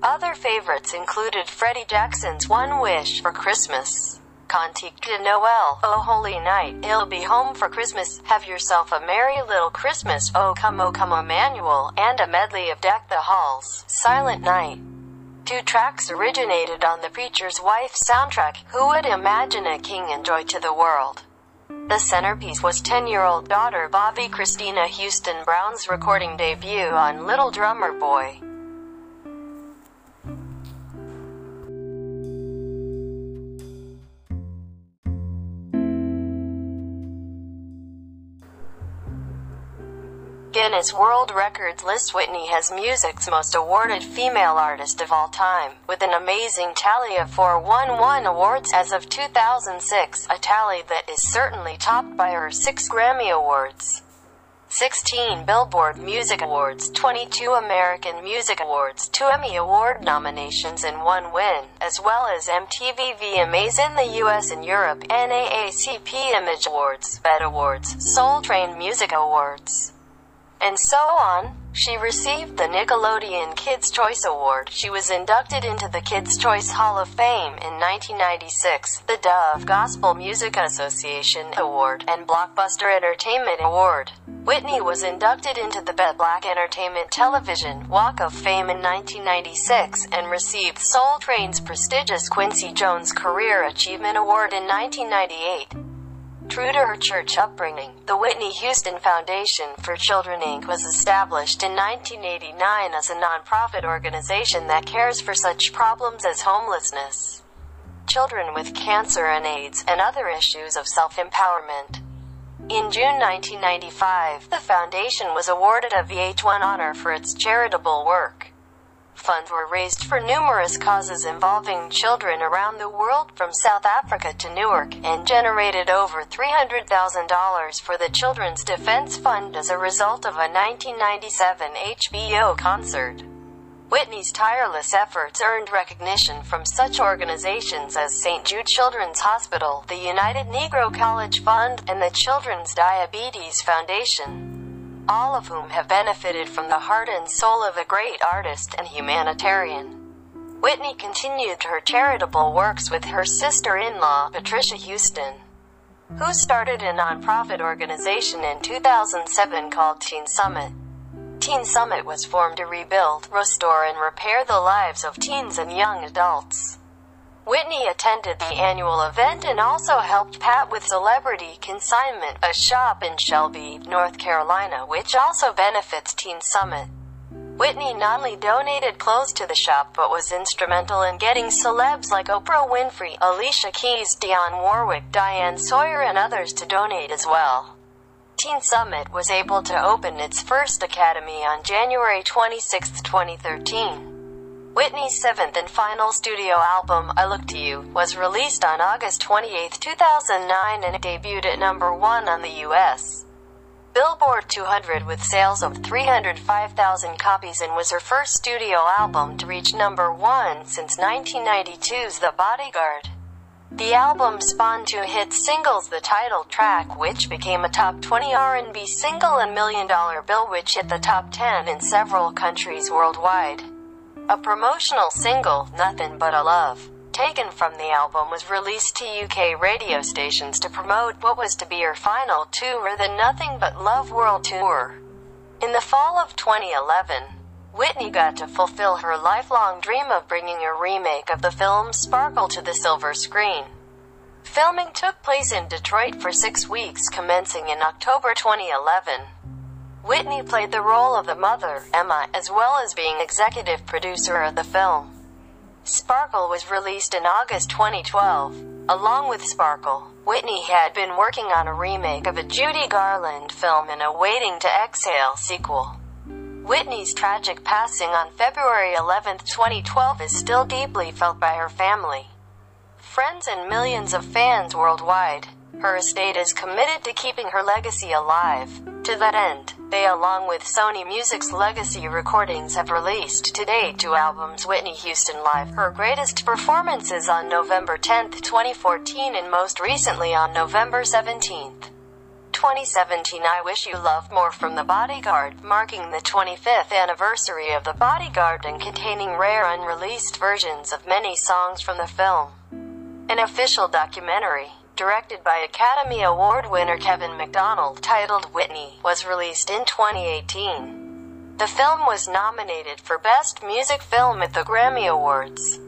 Other 0.00 0.34
favorites 0.34 0.94
included 0.94 1.48
Freddie 1.48 1.86
Jackson's 1.88 2.48
One 2.48 2.80
Wish 2.80 3.20
for 3.20 3.32
Christmas. 3.32 4.20
Cantique 4.48 5.00
de 5.00 5.18
Noel, 5.22 5.78
Oh 5.82 6.02
Holy 6.06 6.38
Night, 6.40 6.84
He'll 6.84 7.06
Be 7.06 7.22
Home 7.22 7.54
for 7.54 7.68
Christmas, 7.68 8.20
Have 8.24 8.46
Yourself 8.46 8.92
a 8.92 9.00
Merry 9.00 9.40
Little 9.42 9.70
Christmas, 9.70 10.30
Oh 10.34 10.54
Come 10.56 10.80
Oh 10.80 10.92
Come 10.92 11.12
Emmanuel, 11.12 11.92
and 11.96 12.20
a 12.20 12.26
medley 12.26 12.70
of 12.70 12.80
Deck 12.80 13.08
the 13.08 13.16
Halls, 13.16 13.84
Silent 13.86 14.42
Night. 14.42 14.78
Two 15.44 15.60
tracks 15.62 16.10
originated 16.10 16.84
on 16.84 17.02
the 17.02 17.10
Preacher's 17.10 17.60
Wife 17.62 17.94
soundtrack, 17.94 18.56
Who 18.72 18.86
Would 18.88 19.06
Imagine 19.06 19.66
a 19.66 19.78
King 19.78 20.06
and 20.08 20.24
Joy 20.24 20.44
to 20.44 20.60
the 20.60 20.72
World. 20.72 21.22
The 21.68 21.98
centerpiece 21.98 22.62
was 22.62 22.80
10-year-old 22.80 23.48
daughter 23.48 23.88
Bobbi 23.92 24.30
Kristina 24.30 24.86
Houston 24.86 25.36
Brown's 25.44 25.88
recording 25.88 26.36
debut 26.36 26.88
on 26.88 27.26
Little 27.26 27.50
Drummer 27.50 27.92
Boy. 27.92 28.40
Guinness 40.54 40.94
World 40.94 41.32
Records 41.34 41.82
lists 41.82 42.14
Whitney 42.14 42.48
as 42.54 42.70
music's 42.70 43.28
most 43.28 43.56
awarded 43.56 44.04
female 44.04 44.52
artist 44.52 45.00
of 45.00 45.10
all 45.10 45.26
time, 45.26 45.72
with 45.88 46.00
an 46.00 46.12
amazing 46.12 46.74
tally 46.76 47.16
of 47.16 47.28
411 47.32 48.24
awards 48.24 48.72
as 48.72 48.92
of 48.92 49.08
2006, 49.08 50.28
a 50.30 50.38
tally 50.38 50.82
that 50.88 51.10
is 51.10 51.20
certainly 51.20 51.76
topped 51.76 52.16
by 52.16 52.30
her 52.30 52.52
6 52.52 52.88
Grammy 52.88 53.32
Awards. 53.32 54.02
16 54.68 55.44
Billboard 55.44 55.98
Music 55.98 56.40
Awards, 56.40 56.88
22 56.90 57.54
American 57.54 58.22
Music 58.22 58.60
Awards, 58.62 59.08
2 59.08 59.24
Emmy 59.24 59.56
Award 59.56 60.04
nominations 60.04 60.84
and 60.84 61.02
1 61.02 61.32
win, 61.32 61.64
as 61.80 62.00
well 62.00 62.28
as 62.28 62.46
MTV 62.46 63.18
VMAs 63.18 63.84
in 63.84 63.96
the 63.96 64.18
US 64.22 64.52
and 64.52 64.64
Europe, 64.64 65.00
NAACP 65.08 66.14
Image 66.14 66.68
Awards, 66.68 67.18
BET 67.18 67.42
Awards, 67.42 67.96
Soul 67.98 68.40
Train 68.40 68.78
Music 68.78 69.10
Awards 69.12 69.93
and 70.64 70.78
so 70.78 70.96
on. 70.96 71.54
She 71.72 71.96
received 71.96 72.56
the 72.56 72.64
Nickelodeon 72.64 73.56
Kids' 73.56 73.90
Choice 73.90 74.24
Award. 74.24 74.70
She 74.70 74.88
was 74.88 75.10
inducted 75.10 75.64
into 75.64 75.88
the 75.88 76.00
Kids' 76.00 76.38
Choice 76.38 76.70
Hall 76.70 76.98
of 76.98 77.08
Fame 77.08 77.58
in 77.58 77.80
1996, 77.82 79.00
the 79.00 79.18
Dove 79.20 79.66
Gospel 79.66 80.14
Music 80.14 80.56
Association 80.56 81.46
Award, 81.58 82.04
and 82.06 82.26
Blockbuster 82.28 82.96
Entertainment 82.96 83.58
Award. 83.60 84.12
Whitney 84.44 84.80
was 84.80 85.02
inducted 85.02 85.58
into 85.58 85.82
the 85.82 85.92
BET 85.92 86.16
Black 86.16 86.46
Entertainment 86.46 87.10
Television 87.10 87.88
Walk 87.88 88.20
of 88.20 88.32
Fame 88.32 88.70
in 88.70 88.80
1996 88.80 90.06
and 90.12 90.30
received 90.30 90.78
Soul 90.78 91.18
Train's 91.18 91.60
prestigious 91.60 92.28
Quincy 92.28 92.72
Jones 92.72 93.12
Career 93.12 93.64
Achievement 93.64 94.16
Award 94.16 94.52
in 94.52 94.62
1998. 94.62 96.03
True 96.48 96.70
to 96.70 96.78
her 96.78 96.96
church 96.96 97.38
upbringing, 97.38 97.90
the 98.06 98.16
Whitney 98.16 98.50
Houston 98.52 98.98
Foundation 98.98 99.66
for 99.82 99.96
Children 99.96 100.40
Inc. 100.40 100.66
was 100.66 100.84
established 100.84 101.62
in 101.62 101.72
1989 101.72 102.92
as 102.94 103.10
a 103.10 103.14
nonprofit 103.14 103.84
organization 103.84 104.66
that 104.68 104.86
cares 104.86 105.20
for 105.20 105.34
such 105.34 105.72
problems 105.72 106.24
as 106.24 106.42
homelessness, 106.42 107.42
children 108.06 108.54
with 108.54 108.74
cancer 108.74 109.26
and 109.26 109.46
AIDS, 109.46 109.84
and 109.88 110.00
other 110.00 110.28
issues 110.28 110.76
of 110.76 110.86
self-empowerment. 110.86 112.00
In 112.68 112.90
June 112.90 113.18
1995, 113.18 114.50
the 114.50 114.56
foundation 114.56 115.28
was 115.34 115.48
awarded 115.48 115.92
a 115.92 116.04
VH1 116.04 116.60
honor 116.60 116.94
for 116.94 117.12
its 117.12 117.34
charitable 117.34 118.04
work. 118.06 118.53
Funds 119.24 119.50
were 119.50 119.66
raised 119.72 120.04
for 120.04 120.20
numerous 120.20 120.76
causes 120.76 121.24
involving 121.24 121.88
children 121.88 122.42
around 122.42 122.76
the 122.76 122.90
world 122.90 123.32
from 123.34 123.54
South 123.54 123.86
Africa 123.86 124.34
to 124.34 124.54
Newark 124.54 124.94
and 125.02 125.26
generated 125.26 125.88
over 125.88 126.24
$300,000 126.24 127.80
for 127.80 127.96
the 127.96 128.10
Children's 128.12 128.62
Defense 128.62 129.16
Fund 129.16 129.56
as 129.56 129.70
a 129.70 129.78
result 129.78 130.26
of 130.26 130.34
a 130.34 130.52
1997 130.52 131.68
HBO 131.74 132.54
concert. 132.58 133.22
Whitney's 133.88 134.30
tireless 134.30 134.92
efforts 134.92 135.40
earned 135.42 135.72
recognition 135.72 136.42
from 136.42 136.66
such 136.66 137.00
organizations 137.00 137.96
as 137.96 138.20
St. 138.20 138.44
Jude 138.44 138.66
Children's 138.66 139.20
Hospital, 139.20 139.86
the 139.88 139.96
United 139.96 140.48
Negro 140.48 140.94
College 140.94 141.42
Fund, 141.42 141.82
and 141.88 142.02
the 142.02 142.10
Children's 142.10 142.74
Diabetes 142.74 143.62
Foundation 143.62 144.63
all 145.08 145.34
of 145.34 145.48
whom 145.48 145.70
have 145.70 145.88
benefited 145.88 146.48
from 146.48 146.68
the 146.68 146.78
heart 146.78 147.08
and 147.10 147.28
soul 147.28 147.62
of 147.62 147.76
a 147.76 147.84
great 147.84 148.20
artist 148.32 148.74
and 148.78 148.88
humanitarian. 148.88 149.86
Whitney 150.60 150.94
continued 150.94 151.62
her 151.64 151.80
charitable 151.80 152.52
works 152.54 152.90
with 152.90 153.04
her 153.04 153.24
sister-in-law, 153.24 154.30
Patricia 154.30 154.76
Houston, 154.76 155.34
who 156.18 156.32
started 156.32 156.80
a 156.80 156.92
nonprofit 156.92 157.60
organization 157.60 158.42
in 158.44 158.60
2007 158.62 159.70
called 159.70 160.00
Teen 160.00 160.26
Summit. 160.26 160.72
Teen 161.40 161.64
Summit 161.66 162.06
was 162.06 162.24
formed 162.24 162.56
to 162.56 162.64
rebuild, 162.64 163.28
restore 163.30 163.84
and 163.84 163.98
repair 163.98 164.44
the 164.44 164.60
lives 164.60 165.04
of 165.04 165.18
teens 165.18 165.58
and 165.58 165.70
young 165.70 166.02
adults. 166.04 166.78
Whitney 167.46 167.86
attended 167.86 168.38
the 168.38 168.54
annual 168.54 169.02
event 169.02 169.44
and 169.44 169.60
also 169.60 169.98
helped 169.98 170.40
Pat 170.40 170.70
with 170.70 170.86
Celebrity 170.86 171.58
Consignment, 171.60 172.38
a 172.42 172.54
shop 172.54 173.02
in 173.02 173.18
Shelby, 173.18 173.78
North 173.86 174.16
Carolina, 174.16 174.86
which 174.86 175.14
also 175.14 175.52
benefits 175.52 176.14
Teen 176.14 176.40
Summit. 176.40 176.88
Whitney 177.30 177.92
not 177.92 178.20
only 178.20 178.36
donated 178.36 178.98
clothes 178.98 179.34
to 179.34 179.46
the 179.46 179.54
shop 179.54 179.94
but 179.94 180.08
was 180.08 180.32
instrumental 180.32 181.02
in 181.02 181.18
getting 181.18 181.46
celebs 181.46 182.10
like 182.10 182.28
Oprah 182.28 182.66
Winfrey, 182.66 183.18
Alicia 183.20 183.72
Keys, 183.72 184.16
Dionne 184.16 184.62
Warwick, 184.62 185.12
Diane 185.12 185.58
Sawyer 185.58 186.00
and 186.00 186.16
others 186.16 186.54
to 186.54 186.66
donate 186.66 187.10
as 187.10 187.26
well. 187.26 187.76
Teen 188.38 188.62
Summit 188.62 189.12
was 189.12 189.30
able 189.30 189.62
to 189.62 189.84
open 189.84 190.18
its 190.18 190.40
first 190.40 190.82
academy 190.82 191.44
on 191.44 191.62
January 191.62 192.22
26, 192.22 193.02
2013. 193.02 194.13
Whitney's 194.74 195.14
seventh 195.14 195.56
and 195.56 195.70
final 195.70 196.10
studio 196.10 196.56
album, 196.56 197.12
I 197.16 197.26
Look 197.26 197.46
to 197.46 197.58
You, 197.58 197.82
was 197.94 198.16
released 198.16 198.64
on 198.64 198.80
August 198.80 199.20
28, 199.20 199.70
2009 199.70 200.82
and 200.82 201.00
debuted 201.00 201.46
at 201.46 201.60
number 201.60 201.94
one 201.94 202.28
on 202.28 202.42
the 202.42 202.60
U.S. 202.66 203.24
Billboard 203.94 204.46
200 204.48 205.06
with 205.06 205.22
sales 205.22 205.62
of 205.62 205.78
305,000 205.84 207.18
copies 207.20 207.60
and 207.60 207.76
was 207.76 207.92
her 207.92 208.00
first 208.00 208.34
studio 208.34 208.78
album 208.98 209.36
to 209.38 209.46
reach 209.46 209.74
number 209.74 210.12
one 210.12 210.66
since 210.66 210.96
1992's 210.96 212.18
The 212.18 212.34
Bodyguard. 212.36 213.10
The 213.70 213.94
album 213.94 214.40
spawned 214.40 214.88
two 214.88 215.02
hit 215.02 215.32
singles 215.32 215.88
the 215.88 216.00
title 216.00 216.46
track 216.48 216.98
which 216.98 217.30
became 217.30 217.64
a 217.64 217.68
top 217.68 218.02
20 218.02 218.34
R&B 218.34 218.88
single 218.88 219.38
and 219.38 219.54
Million 219.54 219.86
Dollar 219.86 220.20
Bill 220.20 220.50
which 220.50 220.74
hit 220.74 220.88
the 220.88 220.98
top 220.98 221.30
10 221.30 221.68
in 221.68 221.80
several 221.80 222.32
countries 222.32 222.90
worldwide. 222.90 223.62
A 224.26 224.38
promotional 224.38 225.10
single, 225.10 225.68
Nothing 225.76 226.16
But 226.16 226.32
a 226.32 226.42
Love, 226.42 226.88
taken 227.12 227.50
from 227.50 227.74
the 227.74 227.90
album 227.90 228.30
was 228.30 228.48
released 228.48 228.96
to 228.96 229.04
UK 229.04 229.60
radio 229.60 230.00
stations 230.00 230.58
to 230.60 230.70
promote 230.70 231.22
what 231.22 231.36
was 231.36 231.54
to 231.56 231.66
be 231.66 231.82
her 231.82 231.94
final 231.94 232.46
tour 232.46 232.96
the 232.96 233.14
Nothing 233.18 233.58
But 233.60 233.82
Love 233.82 234.10
World 234.10 234.44
Tour. 234.44 234.94
In 235.62 235.74
the 235.74 235.82
fall 235.82 236.16
of 236.16 236.36
2011, 236.36 237.24
Whitney 237.74 238.08
got 238.08 238.38
to 238.38 238.48
fulfill 238.48 238.96
her 238.96 239.14
lifelong 239.14 239.80
dream 239.80 240.06
of 240.10 240.26
bringing 240.26 240.64
a 240.64 240.72
remake 240.72 241.28
of 241.30 241.42
the 241.42 241.50
film 241.50 241.92
Sparkle 241.92 242.48
to 242.48 242.62
the 242.62 242.72
silver 242.72 243.12
screen. 243.12 243.64
Filming 244.42 244.88
took 244.94 245.22
place 245.22 245.52
in 245.52 245.68
Detroit 245.68 246.22
for 246.22 246.32
six 246.32 246.66
weeks 246.66 247.10
commencing 247.10 247.68
in 247.68 247.82
October 247.82 248.32
2011. 248.34 249.20
Whitney 250.04 250.42
played 250.42 250.70
the 250.70 250.82
role 250.82 251.16
of 251.16 251.24
the 251.24 251.34
mother, 251.34 251.82
Emma, 251.94 252.26
as 252.34 252.50
well 252.50 252.76
as 252.84 252.92
being 252.92 253.16
executive 253.20 253.86
producer 253.86 254.42
of 254.42 254.54
the 254.54 254.62
film. 254.62 255.10
Sparkle 255.84 256.50
was 256.50 256.70
released 256.70 257.14
in 257.14 257.22
August 257.22 257.70
2012. 257.70 258.54
Along 258.86 259.30
with 259.30 259.42
Sparkle, 259.42 260.10
Whitney 260.26 260.62
had 260.64 260.92
been 260.92 261.16
working 261.16 261.46
on 261.46 261.66
a 261.66 261.72
remake 261.72 262.26
of 262.26 262.36
a 262.36 262.42
Judy 262.42 262.86
Garland 262.86 263.50
film 263.50 263.88
and 263.88 264.02
a 264.02 264.12
Waiting 264.12 264.58
to 264.60 264.68
Exhale 264.68 265.36
sequel. 265.36 265.96
Whitney's 266.26 267.14
tragic 267.14 267.64
passing 267.64 268.08
on 268.08 268.30
February 268.32 268.94
11, 268.94 269.38
2012 269.38 270.20
is 270.20 270.36
still 270.36 270.66
deeply 270.66 271.12
felt 271.12 271.40
by 271.40 271.54
her 271.54 271.70
family, 271.70 272.26
friends 272.98 273.48
and 273.50 273.70
millions 273.70 274.12
of 274.12 274.24
fans 274.24 274.74
worldwide. 274.74 275.46
Her 275.80 275.96
estate 275.96 276.36
is 276.36 276.52
committed 276.52 277.04
to 277.04 277.14
keeping 277.14 277.48
her 277.48 277.62
legacy 277.62 278.12
alive. 278.12 278.82
To 279.04 279.16
that 279.18 279.34
end, 279.34 279.74
they 279.94 280.06
along 280.08 280.48
with 280.48 280.60
Sony 280.64 281.06
Music's 281.06 281.52
legacy 281.52 282.08
recordings 282.08 282.74
have 282.74 282.90
released 282.90 283.54
to 283.54 283.64
date 283.64 283.96
two 283.96 284.16
albums 284.16 284.66
Whitney 284.66 284.92
Houston 284.92 285.36
Live, 285.54 285.70
her 285.70 285.92
greatest 285.92 286.44
performances 286.44 287.28
on 287.28 287.48
November 287.48 287.96
10, 287.96 288.32
2014 288.32 289.36
and 289.36 289.48
most 289.52 289.78
recently 289.78 290.34
on 290.34 290.52
November 290.52 291.04
17, 291.04 291.70
2017 292.50 293.42
I 293.42 293.62
Wish 293.64 293.86
You 293.86 293.94
Love 293.94 294.32
More 294.32 294.50
from 294.50 294.74
The 294.74 294.82
Bodyguard, 294.82 295.62
marking 295.62 296.10
the 296.10 296.18
25th 296.18 296.90
anniversary 296.90 297.72
of 297.72 297.84
The 297.84 297.92
Bodyguard 297.92 298.64
and 298.64 298.80
containing 298.80 299.36
rare 299.36 299.64
unreleased 299.64 300.38
versions 300.38 300.92
of 300.92 301.06
many 301.06 301.36
songs 301.36 301.80
from 301.80 301.98
the 301.98 302.08
film. 302.08 302.48
An 303.28 303.38
official 303.38 303.86
documentary 303.86 304.72
directed 304.96 305.42
by 305.42 305.56
Academy 305.56 306.22
Award 306.22 306.70
winner 306.70 306.96
Kevin 306.96 307.36
Macdonald, 307.36 308.00
titled 308.02 308.46
Whitney, 308.54 308.94
was 309.02 309.26
released 309.26 309.68
in 309.70 309.84
2018. 309.84 311.56
The 311.58 311.66
film 311.66 312.00
was 312.00 312.28
nominated 312.28 313.00
for 313.00 313.18
Best 313.18 313.62
Music 313.64 314.02
Film 314.02 314.42
at 314.42 314.54
the 314.54 314.60
Grammy 314.60 315.08
Awards 315.08 315.80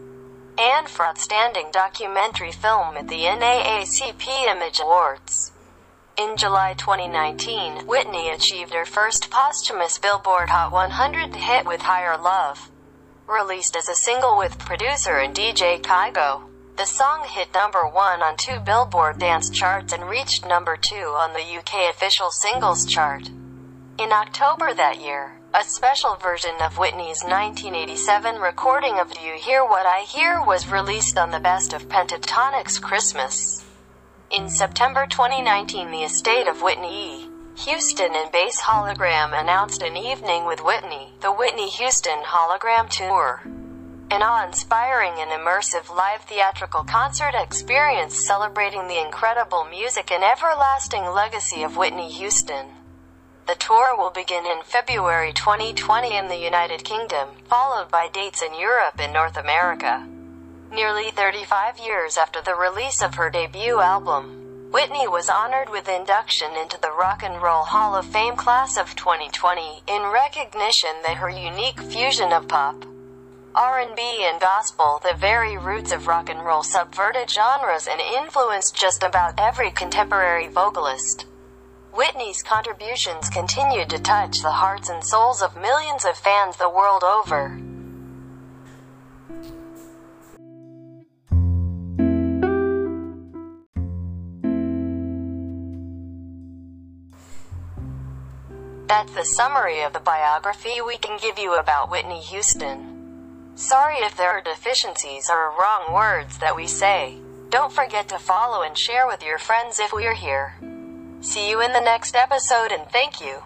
and 0.59 0.89
for 0.89 1.07
Outstanding 1.07 1.67
Documentary 1.73 2.53
Film 2.53 2.97
at 2.97 3.09
the 3.09 3.23
NAACP 3.23 4.27
Image 4.49 4.81
Awards. 4.81 5.53
In 6.17 6.37
July 6.37 6.75
2019, 6.75 7.87
Whitney 7.87 8.31
achieved 8.31 8.73
her 8.73 8.87
first 8.87 9.31
posthumous 9.31 9.99
Billboard 9.99 10.49
Hot 10.49 10.73
100 10.73 11.37
hit 11.37 11.67
with 11.67 11.83
Higher 11.83 12.17
Love. 12.17 12.71
Released 13.29 13.77
as 13.77 13.89
a 13.89 13.95
single 13.95 14.39
with 14.39 14.59
producer 14.59 15.17
and 15.19 15.35
DJ 15.35 15.81
Kygo. 15.81 16.43
The 16.77 16.85
song 16.85 17.25
hit 17.27 17.55
number 17.55 17.89
one 17.89 18.21
on 18.21 18.37
two 18.37 18.61
Billboard 18.61 19.19
dance 19.19 19.49
charts 19.49 19.95
and 19.95 20.11
reached 20.11 20.45
number 20.45 20.77
two 20.77 21.17
on 21.17 21.33
the 21.33 21.41
UK 21.41 21.89
official 21.89 22.31
singles 22.31 22.85
chart. 22.85 23.31
In 23.97 24.13
October 24.13 24.75
that 24.75 25.01
year, 25.01 25.39
a 25.55 25.65
special 25.65 26.17
version 26.17 26.55
of 26.61 26.77
Whitney's 26.77 27.25
1987 27.25 28.37
recording 28.37 28.99
of 28.99 29.11
Do 29.11 29.21
You 29.23 29.39
Hear 29.39 29.65
What 29.65 29.87
I 29.87 30.01
Hear 30.01 30.45
was 30.45 30.69
released 30.71 31.17
on 31.17 31.31
the 31.31 31.41
Best 31.41 31.73
of 31.73 31.89
Pentatonix 31.89 32.79
Christmas. 32.79 33.65
In 34.31 34.51
September 34.51 35.07
2019 35.07 35.91
the 35.91 36.03
estate 36.03 36.47
of 36.47 36.61
Whitney 36.61 37.23
E. 37.23 37.31
Houston 37.65 38.15
and 38.15 38.31
BASE 38.31 38.61
Hologram 38.61 39.33
announced 39.33 39.81
an 39.81 39.97
evening 39.97 40.45
with 40.45 40.63
Whitney, 40.63 41.15
the 41.23 41.33
Whitney 41.33 41.71
Houston 41.71 42.19
Hologram 42.23 42.91
Tour. 42.91 43.43
An 44.09 44.23
awe-inspiring 44.23 45.15
and 45.19 45.33
immersive 45.33 45.91
live 45.91 46.21
theatrical 46.23 46.85
concert 46.85 47.35
experience 47.35 48.15
celebrating 48.15 48.87
the 48.87 49.01
incredible 49.05 49.65
music 49.65 50.13
and 50.13 50.23
everlasting 50.23 51.05
legacy 51.07 51.65
of 51.65 51.77
Whitney 51.77 52.09
Houston. 52.13 52.67
The 53.49 53.57
tour 53.57 53.97
will 53.99 54.13
begin 54.13 54.47
in 54.47 54.63
February 54.63 55.33
2020 55.33 56.17
in 56.17 56.29
the 56.29 56.37
United 56.37 56.85
Kingdom, 56.85 57.31
followed 57.49 57.91
by 57.91 58.07
dates 58.07 58.43
in 58.43 58.55
Europe 58.55 58.95
and 59.01 59.13
North 59.13 59.37
America. 59.37 60.07
Nearly 60.71 61.11
35 61.11 61.81
years 61.81 62.17
after 62.17 62.41
the 62.41 62.55
release 62.55 63.03
of 63.03 63.17
her 63.17 63.29
debut 63.29 63.81
album, 63.81 64.71
Whitney 64.71 65.09
was 65.09 65.29
honored 65.29 65.69
with 65.69 65.89
induction 65.89 66.55
into 66.55 66.79
the 66.81 66.93
Rock 66.97 67.25
and 67.25 67.43
Roll 67.43 67.65
Hall 67.65 67.97
of 67.97 68.07
Fame 68.07 68.37
class 68.37 68.77
of 68.77 68.95
2020 68.95 69.83
in 69.89 70.03
recognition 70.13 70.91
that 71.05 71.17
her 71.17 71.29
unique 71.29 71.81
fusion 71.81 72.33
of 72.33 72.47
pop, 72.47 72.85
R&B 73.57 74.03
and 74.21 74.39
gospel, 74.39 75.01
the 75.03 75.17
very 75.17 75.57
roots 75.57 75.91
of 75.91 76.07
rock 76.07 76.29
and 76.29 76.45
roll 76.45 76.63
subverted 76.63 77.31
genres 77.31 77.89
and 77.91 77.99
influenced 78.03 78.77
just 78.77 79.03
about 79.03 79.33
every 79.39 79.71
contemporary 79.71 80.47
vocalist. 80.49 81.25
Whitney's 81.95 82.43
contributions 82.43 83.31
continued 83.31 83.89
to 83.89 83.99
touch 83.99 84.43
the 84.43 84.51
hearts 84.51 84.91
and 84.91 85.03
souls 85.03 85.41
of 85.41 85.57
millions 85.57 86.05
of 86.05 86.19
fans 86.19 86.59
the 86.59 86.69
world 86.69 87.03
over. 87.03 87.59
That's 98.87 99.13
the 99.15 99.25
summary 99.25 99.81
of 99.81 99.95
the 99.95 100.01
biography 100.01 100.83
we 100.87 100.99
can 100.99 101.19
give 101.19 101.39
you 101.39 101.59
about 101.59 101.91
Whitney 101.91 102.21
Houston. 102.21 102.96
Sorry 103.57 103.97
if 104.01 104.19
there 104.19 104.29
are 104.29 104.43
deficiencies 104.43 105.31
or 105.31 105.49
wrong 105.59 105.95
words 105.95 106.37
that 106.39 106.55
we 106.55 106.67
say. 106.67 107.17
Don't 107.49 107.73
forget 107.73 108.07
to 108.11 108.19
follow 108.19 108.63
and 108.63 108.77
share 108.77 109.07
with 109.07 109.23
your 109.23 109.39
friends 109.39 109.79
if 109.79 109.95
we're 109.95 110.13
here. 110.13 110.53
See 111.23 111.49
you 111.49 111.63
in 111.63 111.73
the 111.73 111.81
next 111.81 112.15
episode 112.15 112.71
and 112.71 112.87
thank 112.91 113.19
you. 113.19 113.39